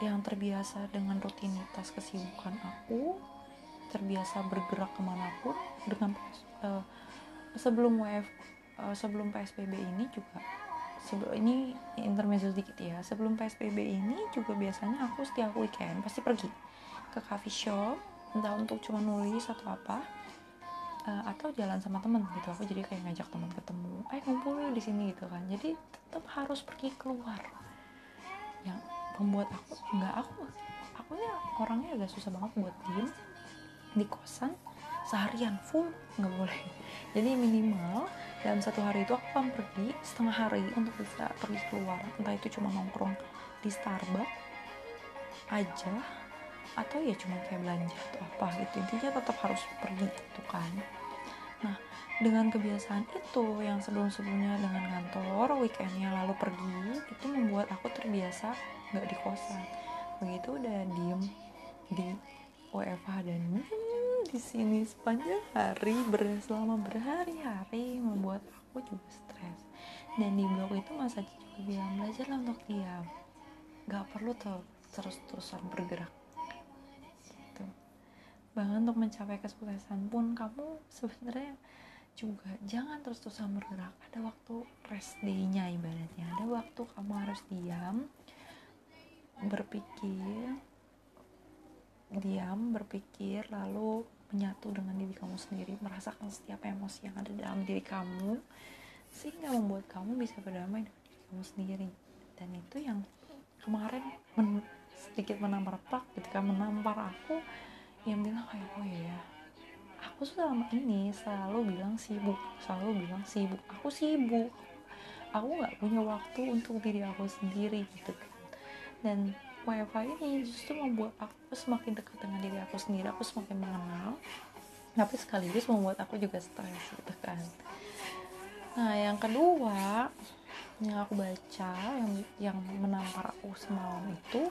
Yang 0.03 0.27
terbiasa 0.27 0.91
dengan 0.91 1.21
rutinitas 1.23 1.93
kesibukan 1.93 2.57
aku 2.59 3.15
terbiasa 3.93 4.43
bergerak 4.49 4.91
ke 4.97 5.01
mana 5.05 5.29
pun 5.39 5.55
dengan 5.87 6.11
uh, 6.65 6.83
sebelum 7.55 8.03
WF 8.03 8.27
uh, 8.81 8.91
eh, 8.91 8.95
sebelum 8.95 9.31
PSBB 9.31 9.71
ini 9.71 10.09
juga 10.11 10.43
sebelum 11.05 11.31
ini 11.37 11.71
intermezzo 12.01 12.51
sedikit 12.51 12.75
ya 12.81 12.99
sebelum 13.05 13.37
PSBB 13.39 13.77
ini 13.77 14.17
juga 14.33 14.57
biasanya 14.57 15.05
aku 15.07 15.23
setiap 15.23 15.53
weekend 15.55 16.01
pasti 16.03 16.19
pergi 16.19 16.49
ke 17.15 17.23
coffee 17.23 17.53
shop 17.53 17.95
entah 18.35 18.51
untuk 18.59 18.83
cuma 18.83 18.99
nulis 18.99 19.47
atau 19.47 19.71
apa 19.71 20.03
uh, 21.07 21.23
atau 21.31 21.55
jalan 21.55 21.79
sama 21.79 22.03
temen 22.03 22.19
gitu. 22.35 22.51
Aku 22.51 22.67
jadi 22.67 22.83
kayak 22.83 23.07
ngajak 23.07 23.27
teman 23.31 23.47
ketemu 23.55 24.03
eh 24.11 24.19
ngumpul 24.27 24.59
di 24.75 24.81
sini 24.83 25.15
gitu 25.15 25.23
kan. 25.31 25.39
Jadi 25.47 25.71
tetap 25.71 26.27
harus 26.35 26.59
pergi 26.59 26.91
keluar. 26.99 27.39
Yang 28.67 28.83
membuat 29.15 29.47
aku 29.55 29.73
nggak 29.95 30.15
aku 30.19 30.41
aku 30.99 31.11
ya 31.15 31.35
orangnya 31.63 31.89
agak 31.95 32.11
susah 32.11 32.31
banget 32.35 32.51
buat 32.59 32.75
diem 32.91 33.07
di 33.95 34.05
kosan 34.11 34.51
seharian 35.07 35.55
full 35.63 35.87
nggak 36.19 36.33
boleh. 36.35 36.61
Jadi 37.15 37.31
minimal 37.39 38.11
dalam 38.43 38.59
satu 38.59 38.83
hari 38.83 39.07
itu 39.07 39.15
aku 39.15 39.23
akan 39.31 39.47
pergi 39.55 39.95
setengah 40.03 40.35
hari 40.35 40.67
untuk 40.75 40.91
bisa 40.99 41.31
pergi 41.39 41.63
keluar. 41.71 42.03
Entah 42.19 42.35
itu 42.35 42.59
cuma 42.59 42.67
nongkrong 42.75 43.15
di 43.63 43.71
Starbucks 43.71 44.43
aja 45.45 45.93
atau 46.73 46.97
ya 46.99 47.13
cuma 47.15 47.37
kayak 47.45 47.61
belanja 47.61 47.97
atau 48.09 48.19
apa 48.25 48.47
gitu. 48.57 48.75
Intinya 48.81 49.09
tetap 49.21 49.37
harus 49.45 49.61
pergi 49.77 50.07
gitu 50.09 50.41
kan. 50.49 50.71
Nah 51.61 51.75
dengan 52.15 52.47
kebiasaan 52.47 53.03
itu 53.11 53.45
yang 53.59 53.83
sebelum-sebelumnya 53.83 54.55
dengan 54.63 54.83
kantor 54.87 55.59
weekendnya 55.59 56.15
lalu 56.23 56.33
pergi 56.39 56.95
itu 57.11 57.25
membuat 57.27 57.67
aku 57.75 57.91
terbiasa 57.91 58.55
nggak 58.95 59.05
di 59.11 59.15
kosan. 59.19 59.61
Begitu 60.23 60.47
udah 60.55 60.79
diem 60.95 61.21
di 61.91 62.07
WFH 62.71 63.27
dan 63.27 63.41
hmm, 63.59 64.19
di 64.31 64.39
sini 64.39 64.87
sepanjang 64.87 65.43
hari 65.51 65.95
ber 66.07 66.23
selama 66.39 66.79
berhari-hari 66.79 67.99
membuat 67.99 68.39
aku 68.47 68.79
juga 68.87 69.07
stres. 69.11 69.59
Dan 70.15 70.39
di 70.39 70.47
blog 70.47 70.71
itu 70.71 70.91
masa 70.95 71.19
juga 71.19 71.67
bilang 71.67 71.99
belajarlah 71.99 72.39
untuk 72.47 72.59
diam. 72.71 73.05
Nggak 73.91 74.05
perlu 74.15 74.31
tuh 74.39 74.63
terus-terusan 74.95 75.59
bergerak 75.67 76.14
bahkan 78.55 78.87
untuk 78.87 78.95
mencapai 78.95 79.37
kesuksesan 79.43 80.07
pun 80.07 80.31
kamu 80.31 80.79
sebenarnya 80.87 81.59
juga 82.15 82.47
jangan 82.63 83.03
terus-terusan 83.03 83.51
bergerak. 83.59 83.91
Ada 84.07 84.23
waktu 84.23 84.55
rest 84.87 85.19
day-nya 85.19 85.67
ibaratnya. 85.75 86.25
Ada 86.39 86.45
waktu 86.47 86.81
kamu 86.95 87.11
harus 87.11 87.43
diam 87.51 88.07
berpikir 89.35 90.55
diam 92.15 92.71
berpikir 92.71 93.43
lalu 93.51 94.07
menyatu 94.31 94.71
dengan 94.71 94.95
diri 94.95 95.11
kamu 95.11 95.35
sendiri. 95.35 95.75
Merasakan 95.83 96.31
setiap 96.31 96.63
emosi 96.63 97.11
yang 97.11 97.15
ada 97.19 97.31
dalam 97.35 97.67
diri 97.67 97.83
kamu 97.83 98.39
sehingga 99.11 99.51
membuat 99.51 99.91
kamu 99.91 100.15
bisa 100.15 100.39
berdamai 100.39 100.87
dengan 100.87 101.03
diri 101.03 101.19
kamu 101.27 101.43
sendiri. 101.43 101.89
Dan 102.39 102.49
itu 102.55 102.77
yang 102.79 103.03
kemarin 103.59 104.03
men 104.39 104.63
sedikit 104.95 105.43
menampar 105.43 105.75
pak 105.91 106.07
ketika 106.15 106.39
menampar 106.39 107.11
aku 107.11 107.43
yang 108.05 108.21
bilang 108.21 108.45
kayak 108.47 108.69
oh 108.77 108.85
iya 108.85 109.17
aku 110.15 110.21
selama 110.23 110.69
ini 110.71 111.11
selalu 111.11 111.75
bilang 111.75 111.99
sibuk 111.99 112.39
selalu 112.63 113.05
bilang 113.05 113.23
sibuk. 113.27 113.61
Aku 113.67 113.87
sibuk. 113.91 114.49
Aku 115.35 115.59
nggak 115.59 115.75
punya 115.83 115.99
waktu 115.99 116.41
untuk 116.47 116.79
diri 116.79 117.03
aku 117.03 117.27
sendiri 117.27 117.83
gitu 117.83 118.15
kan. 118.15 118.31
Dan 119.03 119.19
wifi 119.67 120.07
ini 120.07 120.47
justru 120.47 120.79
membuat 120.79 121.11
aku 121.19 121.51
semakin 121.51 121.99
dekat 121.99 122.15
dengan 122.23 122.39
diri 122.39 122.57
aku 122.63 122.79
sendiri. 122.79 123.11
Aku 123.11 123.27
semakin 123.27 123.59
mengenal 123.59 124.15
tapi 124.95 125.19
sekaligus 125.19 125.67
membuat 125.67 125.99
aku 125.99 126.15
juga 126.15 126.39
stres 126.39 126.85
gitu 126.95 127.13
kan. 127.19 127.35
Nah 128.79 128.95
yang 128.95 129.19
kedua 129.19 130.07
yang 130.79 130.97
aku 131.03 131.19
baca 131.19 131.71
yang 131.99 132.11
yang 132.39 132.57
menampar 132.79 133.35
aku 133.35 133.51
semalam 133.59 134.07
itu 134.11 134.47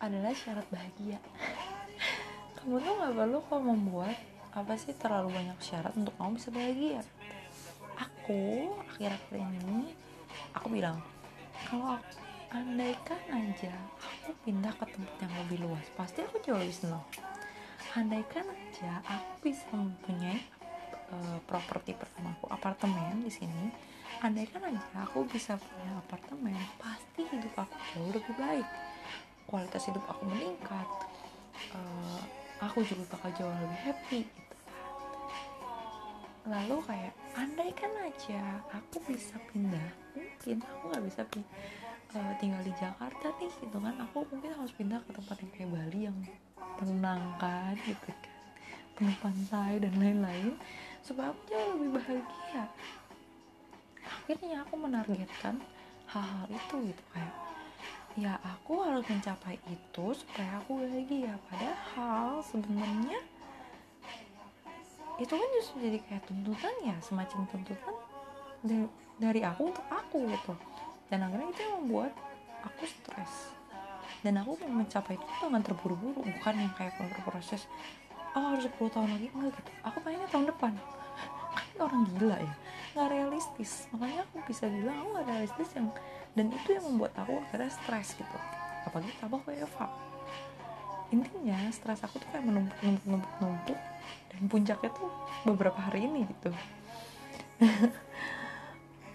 adalah 0.00 0.32
syarat 0.32 0.64
bahagia. 0.72 1.20
Kamu 2.56 2.80
tuh 2.80 2.92
nggak 2.96 3.14
perlu 3.16 3.38
kok 3.44 3.60
membuat 3.60 4.16
apa 4.50 4.74
sih 4.74 4.96
terlalu 4.96 5.30
banyak 5.30 5.58
syarat 5.62 5.92
untuk 5.94 6.16
kamu 6.16 6.40
bisa 6.40 6.48
bahagia. 6.50 7.00
Aku 8.00 8.72
akhir-akhir 8.88 9.36
ini 9.36 9.92
aku 10.56 10.66
bilang 10.72 10.98
kalau 11.68 12.00
andaikan 12.50 13.20
aja 13.30 13.76
aku 14.00 14.32
pindah 14.42 14.72
ke 14.74 14.84
tempat 14.88 15.16
yang 15.22 15.34
lebih 15.46 15.68
luas 15.68 15.86
pasti 15.94 16.24
aku 16.24 16.40
jauh 16.40 16.58
lebih 16.58 16.74
senang. 16.74 17.04
Andaikan 17.92 18.48
aja 18.48 19.04
aku 19.04 19.52
bisa 19.52 19.68
mempunyai 19.76 20.40
uh, 21.12 21.38
properti 21.44 21.92
pertama 21.94 22.34
aku 22.38 22.46
apartemen 22.50 23.22
di 23.22 23.32
sini 23.32 23.70
andaikan 24.20 24.62
aja 24.66 25.06
aku 25.06 25.24
bisa 25.26 25.56
punya 25.56 25.90
apartemen 25.96 26.56
pasti 26.76 27.24
hidup 27.30 27.54
aku 27.56 27.76
jauh 27.94 28.10
lebih 28.14 28.34
baik 28.36 28.66
kualitas 29.50 29.82
hidup 29.90 30.06
aku 30.06 30.22
meningkat 30.30 30.88
uh, 31.74 32.22
aku 32.62 32.86
juga 32.86 33.02
bakal 33.18 33.30
jauh 33.34 33.50
lebih 33.50 33.80
happy 33.90 34.20
gitu 34.22 34.56
lalu 36.46 36.76
kayak 36.86 37.12
andaikan 37.34 37.92
aja 38.06 38.62
aku 38.70 39.02
bisa 39.10 39.34
pindah 39.50 40.00
mungkin 40.40 40.56
aku 40.64 40.82
nggak 40.88 41.04
bisa 41.04 41.22
pindah, 41.28 41.52
uh, 42.16 42.32
tinggal 42.40 42.62
di 42.64 42.72
Jakarta 42.80 43.26
nih 43.36 43.52
gitu 43.60 43.76
kan. 43.76 43.94
Aku 44.08 44.24
mungkin 44.24 44.50
harus 44.56 44.72
pindah 44.72 45.00
ke 45.04 45.10
tempat 45.12 45.36
yang 45.36 45.52
kayak 45.52 45.70
Bali 45.70 46.00
yang 46.08 46.18
tenangkan 46.80 47.74
gitu 47.84 48.08
kan. 48.08 48.18
Penuh 48.96 49.16
pantai 49.20 49.72
dan 49.84 49.92
lain-lain 50.00 50.56
supaya 51.04 51.32
aku 51.32 51.40
jauh 51.48 51.76
lebih 51.76 51.90
bahagia. 52.00 52.64
Akhirnya 54.00 54.56
aku 54.64 54.74
menargetkan 54.80 55.60
hal-hal 56.08 56.46
itu 56.48 56.74
gitu 56.88 57.02
kayak 57.12 57.34
ya 58.18 58.38
aku 58.42 58.82
harus 58.82 59.06
mencapai 59.06 59.58
itu 59.70 60.06
supaya 60.14 60.58
aku 60.58 60.82
bahagia 60.82 61.38
padahal 61.46 62.42
sebenarnya 62.42 63.22
itu 65.20 65.30
kan 65.36 65.48
justru 65.60 65.76
jadi 65.84 65.98
kayak 66.08 66.24
tuntutan 66.24 66.74
ya 66.80 66.96
semacam 67.04 67.44
tuntutan 67.52 67.94
dari 69.20 69.40
aku 69.44 69.68
untuk 69.68 69.84
aku 69.92 70.24
gitu. 70.32 70.56
Dan 71.12 71.28
akhirnya 71.28 71.52
itu 71.52 71.60
yang 71.60 71.74
membuat 71.84 72.12
aku 72.64 72.88
stres. 72.88 73.52
Dan 74.24 74.40
aku 74.40 74.56
mau 74.64 74.80
mencapai 74.84 75.16
itu 75.16 75.32
dengan 75.44 75.60
terburu-buru 75.64 76.24
bukan 76.24 76.54
yang 76.56 76.72
kayak 76.76 76.96
proses 77.24 77.68
oh 78.32 78.56
harus 78.56 78.64
10 78.64 78.80
tahun 78.88 79.08
lagi. 79.12 79.28
Enggak 79.36 79.60
gitu. 79.60 79.70
Aku 79.84 79.96
pengennya 80.00 80.28
tahun 80.32 80.46
depan. 80.48 80.72
Kan 81.56 81.76
orang 81.84 82.02
gila 82.16 82.36
ya. 82.40 82.54
Nggak 82.96 83.08
realistis. 83.12 83.72
Makanya 83.92 84.24
aku 84.24 84.36
bisa 84.48 84.64
bilang 84.72 84.96
aku 85.04 85.08
nggak 85.20 85.26
realistis 85.28 85.68
yang 85.76 85.88
dan 86.38 86.46
itu 86.54 86.68
yang 86.78 86.84
membuat 86.86 87.12
aku 87.18 87.42
akhirnya 87.42 87.70
stres 87.74 88.14
gitu. 88.14 88.38
Apalagi 88.86 89.10
tambah 89.18 89.42
Eva. 89.50 89.86
Intinya 91.10 91.58
stres 91.74 92.06
aku 92.06 92.22
tuh 92.22 92.28
kayak 92.30 92.46
menumpuk 92.46 92.78
numpuk 92.82 93.06
numpuk 93.10 93.34
numpuk. 93.42 93.78
Dan 94.30 94.40
puncaknya 94.46 94.90
tuh 94.94 95.10
beberapa 95.42 95.78
hari 95.82 96.06
ini 96.06 96.22
gitu. 96.30 96.50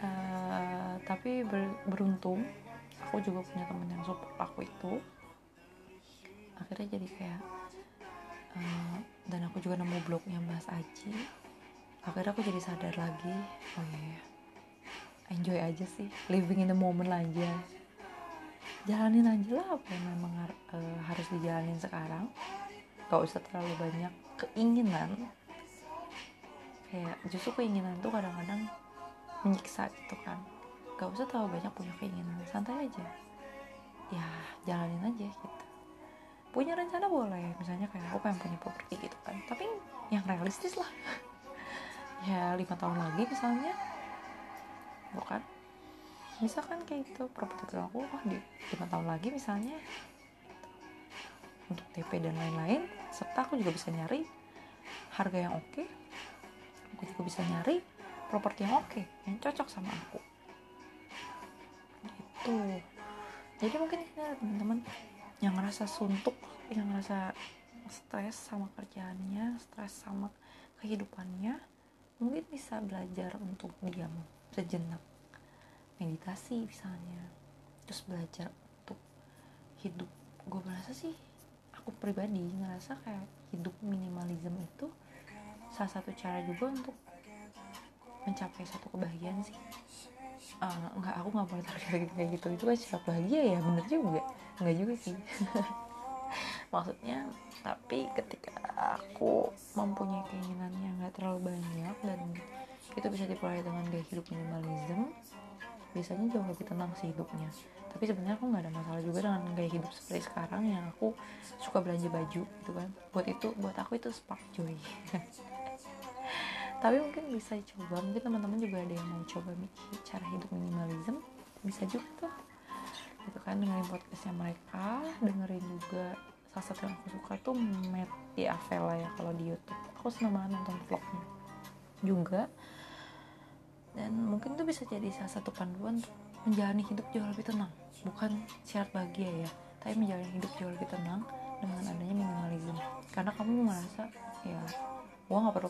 Uh, 0.04 0.94
tapi 1.10 1.48
ber, 1.48 1.72
beruntung 1.88 2.44
aku 3.08 3.24
juga 3.24 3.42
punya 3.48 3.64
teman 3.66 3.88
yang 3.90 4.04
support 4.04 4.36
aku 4.36 4.68
itu. 4.68 4.94
Akhirnya 6.60 7.00
jadi 7.00 7.08
kayak 7.16 7.42
uh, 8.60 8.98
dan 9.32 9.42
aku 9.48 9.64
juga 9.64 9.80
nemu 9.80 10.04
blognya 10.04 10.38
Mbak 10.44 10.68
Aji. 10.68 11.12
Akhirnya 12.06 12.32
aku 12.38 12.44
jadi 12.46 12.62
sadar 12.62 12.94
lagi 12.94 13.34
oh 13.82 13.86
iya 13.90 14.14
yeah, 14.14 14.25
enjoy 15.34 15.58
aja 15.58 15.86
sih 15.98 16.06
living 16.30 16.66
in 16.66 16.70
the 16.70 16.78
moment 16.78 17.10
aja. 17.10 17.50
Jalanin 18.86 19.26
aja 19.26 19.62
lah 19.62 19.68
apa 19.78 19.88
yang 19.90 20.06
memang 20.14 20.34
uh, 20.46 20.98
harus 21.10 21.26
dijalanin 21.34 21.78
sekarang. 21.78 22.30
Gak 23.10 23.22
usah 23.22 23.42
terlalu 23.42 23.74
banyak 23.78 24.14
keinginan. 24.38 25.10
Kayak 26.90 27.18
justru 27.30 27.62
keinginan 27.62 27.98
tuh 28.02 28.14
kadang-kadang 28.14 28.70
menyiksa 29.42 29.90
gitu 29.90 30.16
kan. 30.22 30.38
Gak 30.98 31.10
usah 31.14 31.26
terlalu 31.30 31.58
banyak 31.58 31.72
punya 31.74 31.94
keinginan 31.98 32.38
santai 32.50 32.86
aja. 32.86 33.06
Ya 34.14 34.28
jalanin 34.70 35.02
aja 35.02 35.26
gitu. 35.30 35.66
Punya 36.54 36.78
rencana 36.78 37.10
boleh 37.10 37.52
misalnya 37.58 37.90
kayak 37.90 38.06
aku 38.14 38.22
pengen 38.22 38.38
punya 38.42 38.58
properti 38.62 38.94
gitu 39.02 39.18
kan. 39.26 39.38
Tapi 39.50 39.66
yang 40.14 40.26
realistis 40.26 40.78
lah. 40.78 40.90
Ya 42.26 42.58
lima 42.58 42.74
tahun 42.80 42.96
lagi 42.96 43.28
misalnya 43.28 43.76
bukan 45.16 45.42
misalkan 46.44 46.84
kayak 46.84 47.08
gitu? 47.08 47.32
Properti 47.32 47.80
aku 47.80 48.04
oh 48.04 48.24
di 48.28 48.38
lima 48.76 48.86
tahun 48.92 49.08
lagi 49.08 49.32
misalnya. 49.32 49.80
Untuk 51.66 51.88
TP 51.98 52.22
dan 52.22 52.38
lain-lain 52.38 52.86
serta 53.10 53.50
aku 53.50 53.58
juga 53.58 53.74
bisa 53.74 53.90
nyari 53.90 54.22
harga 55.18 55.38
yang 55.40 55.54
oke. 55.58 55.72
Okay. 55.74 55.88
aku 56.96 57.04
juga 57.12 57.22
bisa 57.28 57.42
nyari 57.44 57.82
properti 58.30 58.64
yang 58.64 58.80
oke 58.80 58.88
okay, 58.88 59.04
yang 59.26 59.36
cocok 59.42 59.68
sama 59.68 59.90
aku. 59.90 60.20
Gitu. 62.06 62.56
Jadi 63.56 63.76
mungkin 63.80 64.00
ini 64.04 64.12
teman-teman 64.14 64.80
yang 65.44 65.56
ngerasa 65.58 65.88
suntuk 65.90 66.36
yang 66.72 66.88
ngerasa 66.92 67.36
stres 67.92 68.34
sama 68.34 68.72
kerjaannya 68.74 69.62
stres 69.62 69.94
sama 69.94 70.34
kehidupannya 70.82 71.62
mungkin 72.18 72.44
bisa 72.50 72.82
belajar 72.82 73.38
untuk 73.38 73.70
diam 73.86 74.12
sejenak. 74.56 75.04
Meditasi 76.00 76.64
misalnya. 76.64 77.28
Terus 77.84 78.02
belajar 78.08 78.48
untuk 78.82 79.00
hidup. 79.84 80.08
Gue 80.48 80.62
merasa 80.64 80.96
sih 80.96 81.12
aku 81.76 81.92
pribadi 82.00 82.40
ngerasa 82.40 82.98
kayak 83.04 83.28
hidup 83.54 83.76
minimalism 83.84 84.56
itu 84.58 84.88
salah 85.70 85.92
satu 85.92 86.10
cara 86.18 86.42
juga 86.48 86.72
untuk 86.72 86.96
mencapai 88.26 88.66
satu 88.66 88.90
kebahagiaan 88.90 89.44
sih. 89.44 89.54
Uh, 90.58 90.88
nggak 90.98 91.14
aku 91.20 91.30
nggak 91.36 91.50
boleh 91.52 91.66
target 91.68 92.10
kayak 92.16 92.30
gitu. 92.40 92.48
Itu 92.56 92.64
kan 92.66 92.78
siapa 92.80 93.00
bahagia 93.06 93.42
ya 93.54 93.60
bener 93.60 93.86
juga. 93.86 94.22
Nggak 94.64 94.76
juga 94.82 94.94
sih. 94.98 95.18
Maksudnya 96.74 97.18
tapi 97.62 98.10
ketika 98.18 98.56
aku 98.98 99.54
mempunyai 99.78 100.26
keinginan 100.32 100.74
yang 100.82 100.96
nggak 101.02 101.14
terlalu 101.18 101.54
banyak 101.54 101.98
dan 102.02 102.22
itu 102.96 103.08
bisa 103.12 103.28
diperoleh 103.28 103.62
dengan 103.62 103.84
gaya 103.92 104.06
hidup 104.08 104.26
minimalism. 104.32 105.12
Biasanya 105.92 106.26
jauh 106.32 106.48
lebih 106.48 106.66
tenang 106.68 106.92
sih 107.00 107.12
hidupnya. 107.12 107.52
Tapi 107.96 108.12
sebenarnya 108.12 108.36
aku 108.36 108.52
nggak 108.52 108.64
ada 108.68 108.74
masalah 108.76 109.02
juga 109.04 109.20
dengan 109.24 109.42
gaya 109.56 109.72
hidup 109.72 109.92
seperti 109.96 110.28
sekarang 110.28 110.64
yang 110.68 110.84
aku 110.92 111.16
suka 111.64 111.80
belanja 111.80 112.12
baju 112.12 112.42
gitu 112.44 112.72
kan. 112.76 112.90
Buat 113.16 113.26
itu 113.32 113.48
buat 113.56 113.76
aku 113.80 113.96
itu 113.96 114.12
spark 114.12 114.44
joy. 114.52 114.76
Tapi 116.84 116.96
mungkin 117.00 117.24
bisa 117.32 117.56
coba 117.72 118.04
mungkin 118.04 118.20
teman-teman 118.20 118.60
juga 118.60 118.84
ada 118.84 118.94
yang 118.94 119.08
mau 119.08 119.24
coba 119.24 119.50
cara 120.04 120.26
hidup 120.28 120.50
minimalism. 120.52 121.16
Bisa 121.64 121.88
juga 121.88 122.08
tuh. 122.20 122.34
Gitu 123.26 123.40
kan 123.42 123.64
dengerin 123.64 123.88
podcastnya 123.88 124.34
mereka. 124.36 124.88
Dengerin 125.24 125.64
juga 125.64 126.06
salah 126.52 126.66
satu 126.68 126.80
yang 126.88 126.96
aku 127.00 127.08
suka 127.16 127.34
tuh 127.44 127.56
Matt 127.96 128.12
di 128.36 128.44
Avela 128.44 128.94
ya 129.00 129.10
kalau 129.16 129.32
di 129.40 129.56
YouTube. 129.56 129.80
Aku 130.04 130.12
seneng 130.12 130.36
banget 130.36 130.60
nonton 130.60 130.76
vlognya. 130.92 131.24
Juga 132.04 132.42
dan 133.96 134.12
mungkin 134.14 134.60
tuh 134.60 134.68
bisa 134.68 134.84
jadi 134.86 135.08
salah 135.16 135.32
satu 135.32 135.50
panduan 135.56 136.04
menjalani 136.44 136.84
hidup 136.86 137.08
jauh 137.16 137.26
lebih 137.26 137.48
tenang. 137.48 137.72
Bukan 138.06 138.32
syarat 138.68 138.92
bahagia 138.92 139.48
ya 139.48 139.50
tapi 139.86 140.02
menjalani 140.02 140.30
hidup 140.34 140.52
jauh 140.58 140.72
lebih 140.74 140.90
tenang 140.90 141.22
dengan 141.62 141.82
adanya 141.86 142.16
minimalism 142.18 142.78
karena 143.14 143.32
kamu 143.38 143.70
merasa 143.70 144.04
ya 144.42 144.62
gua 145.30 145.46
nggak 145.46 145.56
perlu 145.62 145.70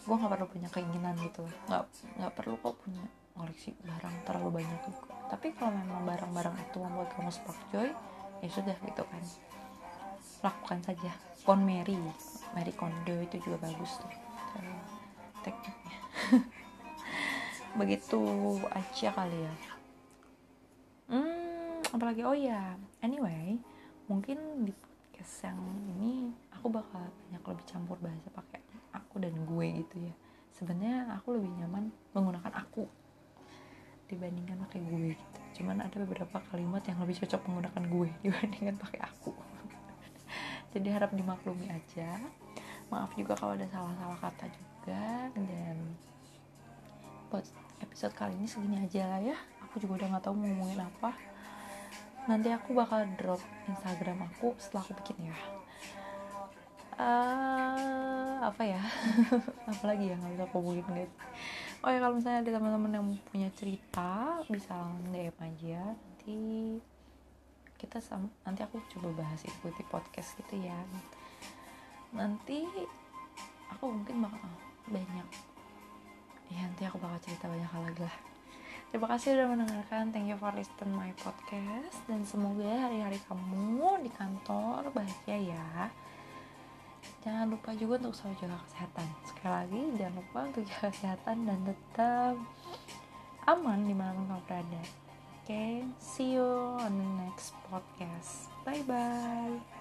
gue 0.00 0.16
nggak 0.16 0.32
perlu 0.32 0.46
punya 0.48 0.68
keinginan 0.72 1.14
gitu. 1.22 1.44
Nggak 1.68 1.82
nggak 2.18 2.32
perlu 2.34 2.54
kok 2.58 2.74
punya 2.82 3.04
koleksi 3.36 3.70
barang 3.84 4.16
terlalu 4.26 4.60
banyak 4.60 4.80
juga. 4.82 5.14
Tapi 5.30 5.54
kalau 5.54 5.72
memang 5.76 6.02
barang-barang 6.08 6.56
itu 6.58 6.76
membuat 6.82 7.08
kamu 7.14 7.30
spark 7.30 7.60
joy 7.70 7.88
ya 8.40 8.48
sudah 8.50 8.74
gitu 8.80 9.02
kan. 9.06 9.22
Lakukan 10.42 10.78
saja. 10.82 11.12
Pon 11.44 11.62
Mary 11.62 11.96
Mary 12.56 12.72
Kondo 12.74 13.16
itu 13.22 13.36
juga 13.44 13.70
bagus 13.70 14.00
tuh. 14.00 14.12
Tekniknya 15.40 15.96
begitu 17.78 18.20
aja 18.70 19.08
kali 19.14 19.38
ya. 19.46 19.54
Hmm 21.10 21.82
apalagi 21.90 22.22
oh 22.22 22.36
ya 22.38 22.78
anyway 23.02 23.58
mungkin 24.06 24.38
di 24.62 24.72
podcast 25.20 25.52
yang 25.52 25.60
ini 25.92 26.32
aku 26.48 26.72
bakal 26.72 27.04
banyak 27.04 27.42
lebih 27.44 27.66
campur 27.68 28.00
bahasa 28.00 28.32
pakai 28.32 28.64
aku 28.96 29.20
dan 29.20 29.36
gue 29.36 29.66
gitu 29.84 29.96
ya. 30.00 30.14
Sebenarnya 30.56 31.12
aku 31.12 31.36
lebih 31.36 31.52
nyaman 31.60 31.92
menggunakan 32.16 32.52
aku 32.56 32.88
dibandingkan 34.08 34.64
pakai 34.64 34.80
gue 34.80 35.12
gitu. 35.12 35.40
Cuman 35.60 35.84
ada 35.84 35.92
beberapa 36.00 36.40
kalimat 36.48 36.80
yang 36.88 36.98
lebih 37.04 37.20
cocok 37.20 37.40
menggunakan 37.52 37.82
gue 37.84 38.08
dibandingkan 38.24 38.76
pakai 38.80 39.00
aku. 39.04 39.36
Jadi 40.72 40.88
harap 40.88 41.12
dimaklumi 41.12 41.68
aja. 41.68 42.16
Maaf 42.88 43.12
juga 43.12 43.36
kalau 43.36 43.54
ada 43.54 43.68
salah-salah 43.68 44.18
kata 44.18 44.48
juga 44.50 45.30
dan 45.36 45.76
buat 47.30 47.46
episode 47.78 48.10
kali 48.18 48.34
ini 48.34 48.50
segini 48.50 48.82
aja 48.82 49.06
lah 49.06 49.22
ya. 49.22 49.38
Aku 49.70 49.78
juga 49.78 50.02
udah 50.02 50.18
nggak 50.18 50.24
tahu 50.26 50.34
mau 50.34 50.50
ngomongin 50.50 50.82
apa. 50.82 51.14
Nanti 52.26 52.50
aku 52.50 52.74
bakal 52.74 53.06
drop 53.14 53.38
instagram 53.70 54.26
aku 54.26 54.58
setelah 54.58 54.82
aku 54.82 54.92
bikin 54.98 55.30
ya. 55.30 55.38
Uh, 56.98 58.42
apa 58.42 58.62
ya? 58.66 58.82
Apalagi 59.70 60.10
ya? 60.10 60.18
Nggak 60.18 60.32
bisa 60.34 60.44
aku 60.50 60.54
ngomongin 60.58 60.86
guys. 60.90 61.12
Oh 61.80 61.88
ya 61.94 62.02
kalau 62.02 62.18
misalnya 62.18 62.42
ada 62.42 62.50
teman-teman 62.58 62.92
yang 62.98 63.06
punya 63.30 63.48
cerita 63.54 64.42
bisa 64.50 64.74
DM 65.14 65.36
aja. 65.38 65.94
Nanti 65.94 66.38
kita 67.78 68.02
sam 68.02 68.28
nanti 68.42 68.60
aku 68.66 68.82
coba 68.90 69.22
bahas 69.22 69.40
ikuti 69.46 69.86
podcast 69.86 70.34
gitu 70.34 70.66
ya. 70.66 70.76
Nanti 72.10 72.66
aku 73.70 73.86
mungkin 73.86 74.26
bakal 74.26 74.50
banyak 74.90 75.49
ya 76.50 76.66
nanti 76.66 76.82
aku 76.84 76.98
bakal 76.98 77.18
cerita 77.22 77.46
banyak 77.46 77.70
hal 77.70 77.82
lagi 77.86 78.02
lah. 78.02 78.16
Terima 78.90 79.06
kasih 79.06 79.38
sudah 79.38 79.46
mendengarkan. 79.46 80.10
Thank 80.10 80.34
you 80.34 80.36
for 80.36 80.50
listen 80.50 80.90
my 80.98 81.14
podcast. 81.22 82.02
Dan 82.10 82.26
semoga 82.26 82.90
hari-hari 82.90 83.22
kamu 83.30 84.02
di 84.02 84.10
kantor 84.10 84.90
bahagia 84.90 85.54
ya. 85.54 85.86
Jangan 87.22 87.54
lupa 87.54 87.70
juga 87.78 88.02
untuk 88.02 88.18
selalu 88.18 88.34
jaga 88.42 88.58
kesehatan. 88.66 89.08
Sekali 89.30 89.52
lagi 89.54 89.82
jangan 89.94 90.14
lupa 90.18 90.38
untuk 90.50 90.62
jaga 90.66 90.88
kesehatan 90.90 91.36
dan 91.46 91.58
tetap 91.62 92.34
aman 93.46 93.78
di 93.86 93.94
mana 93.94 94.10
pun 94.18 94.26
kamu 94.26 94.42
berada. 94.50 94.82
Okay 95.44 95.82
see 95.98 96.34
you 96.34 96.50
on 96.78 96.92
the 96.94 97.08
next 97.22 97.54
podcast. 97.70 98.50
Bye 98.66 98.82
bye 98.86 99.79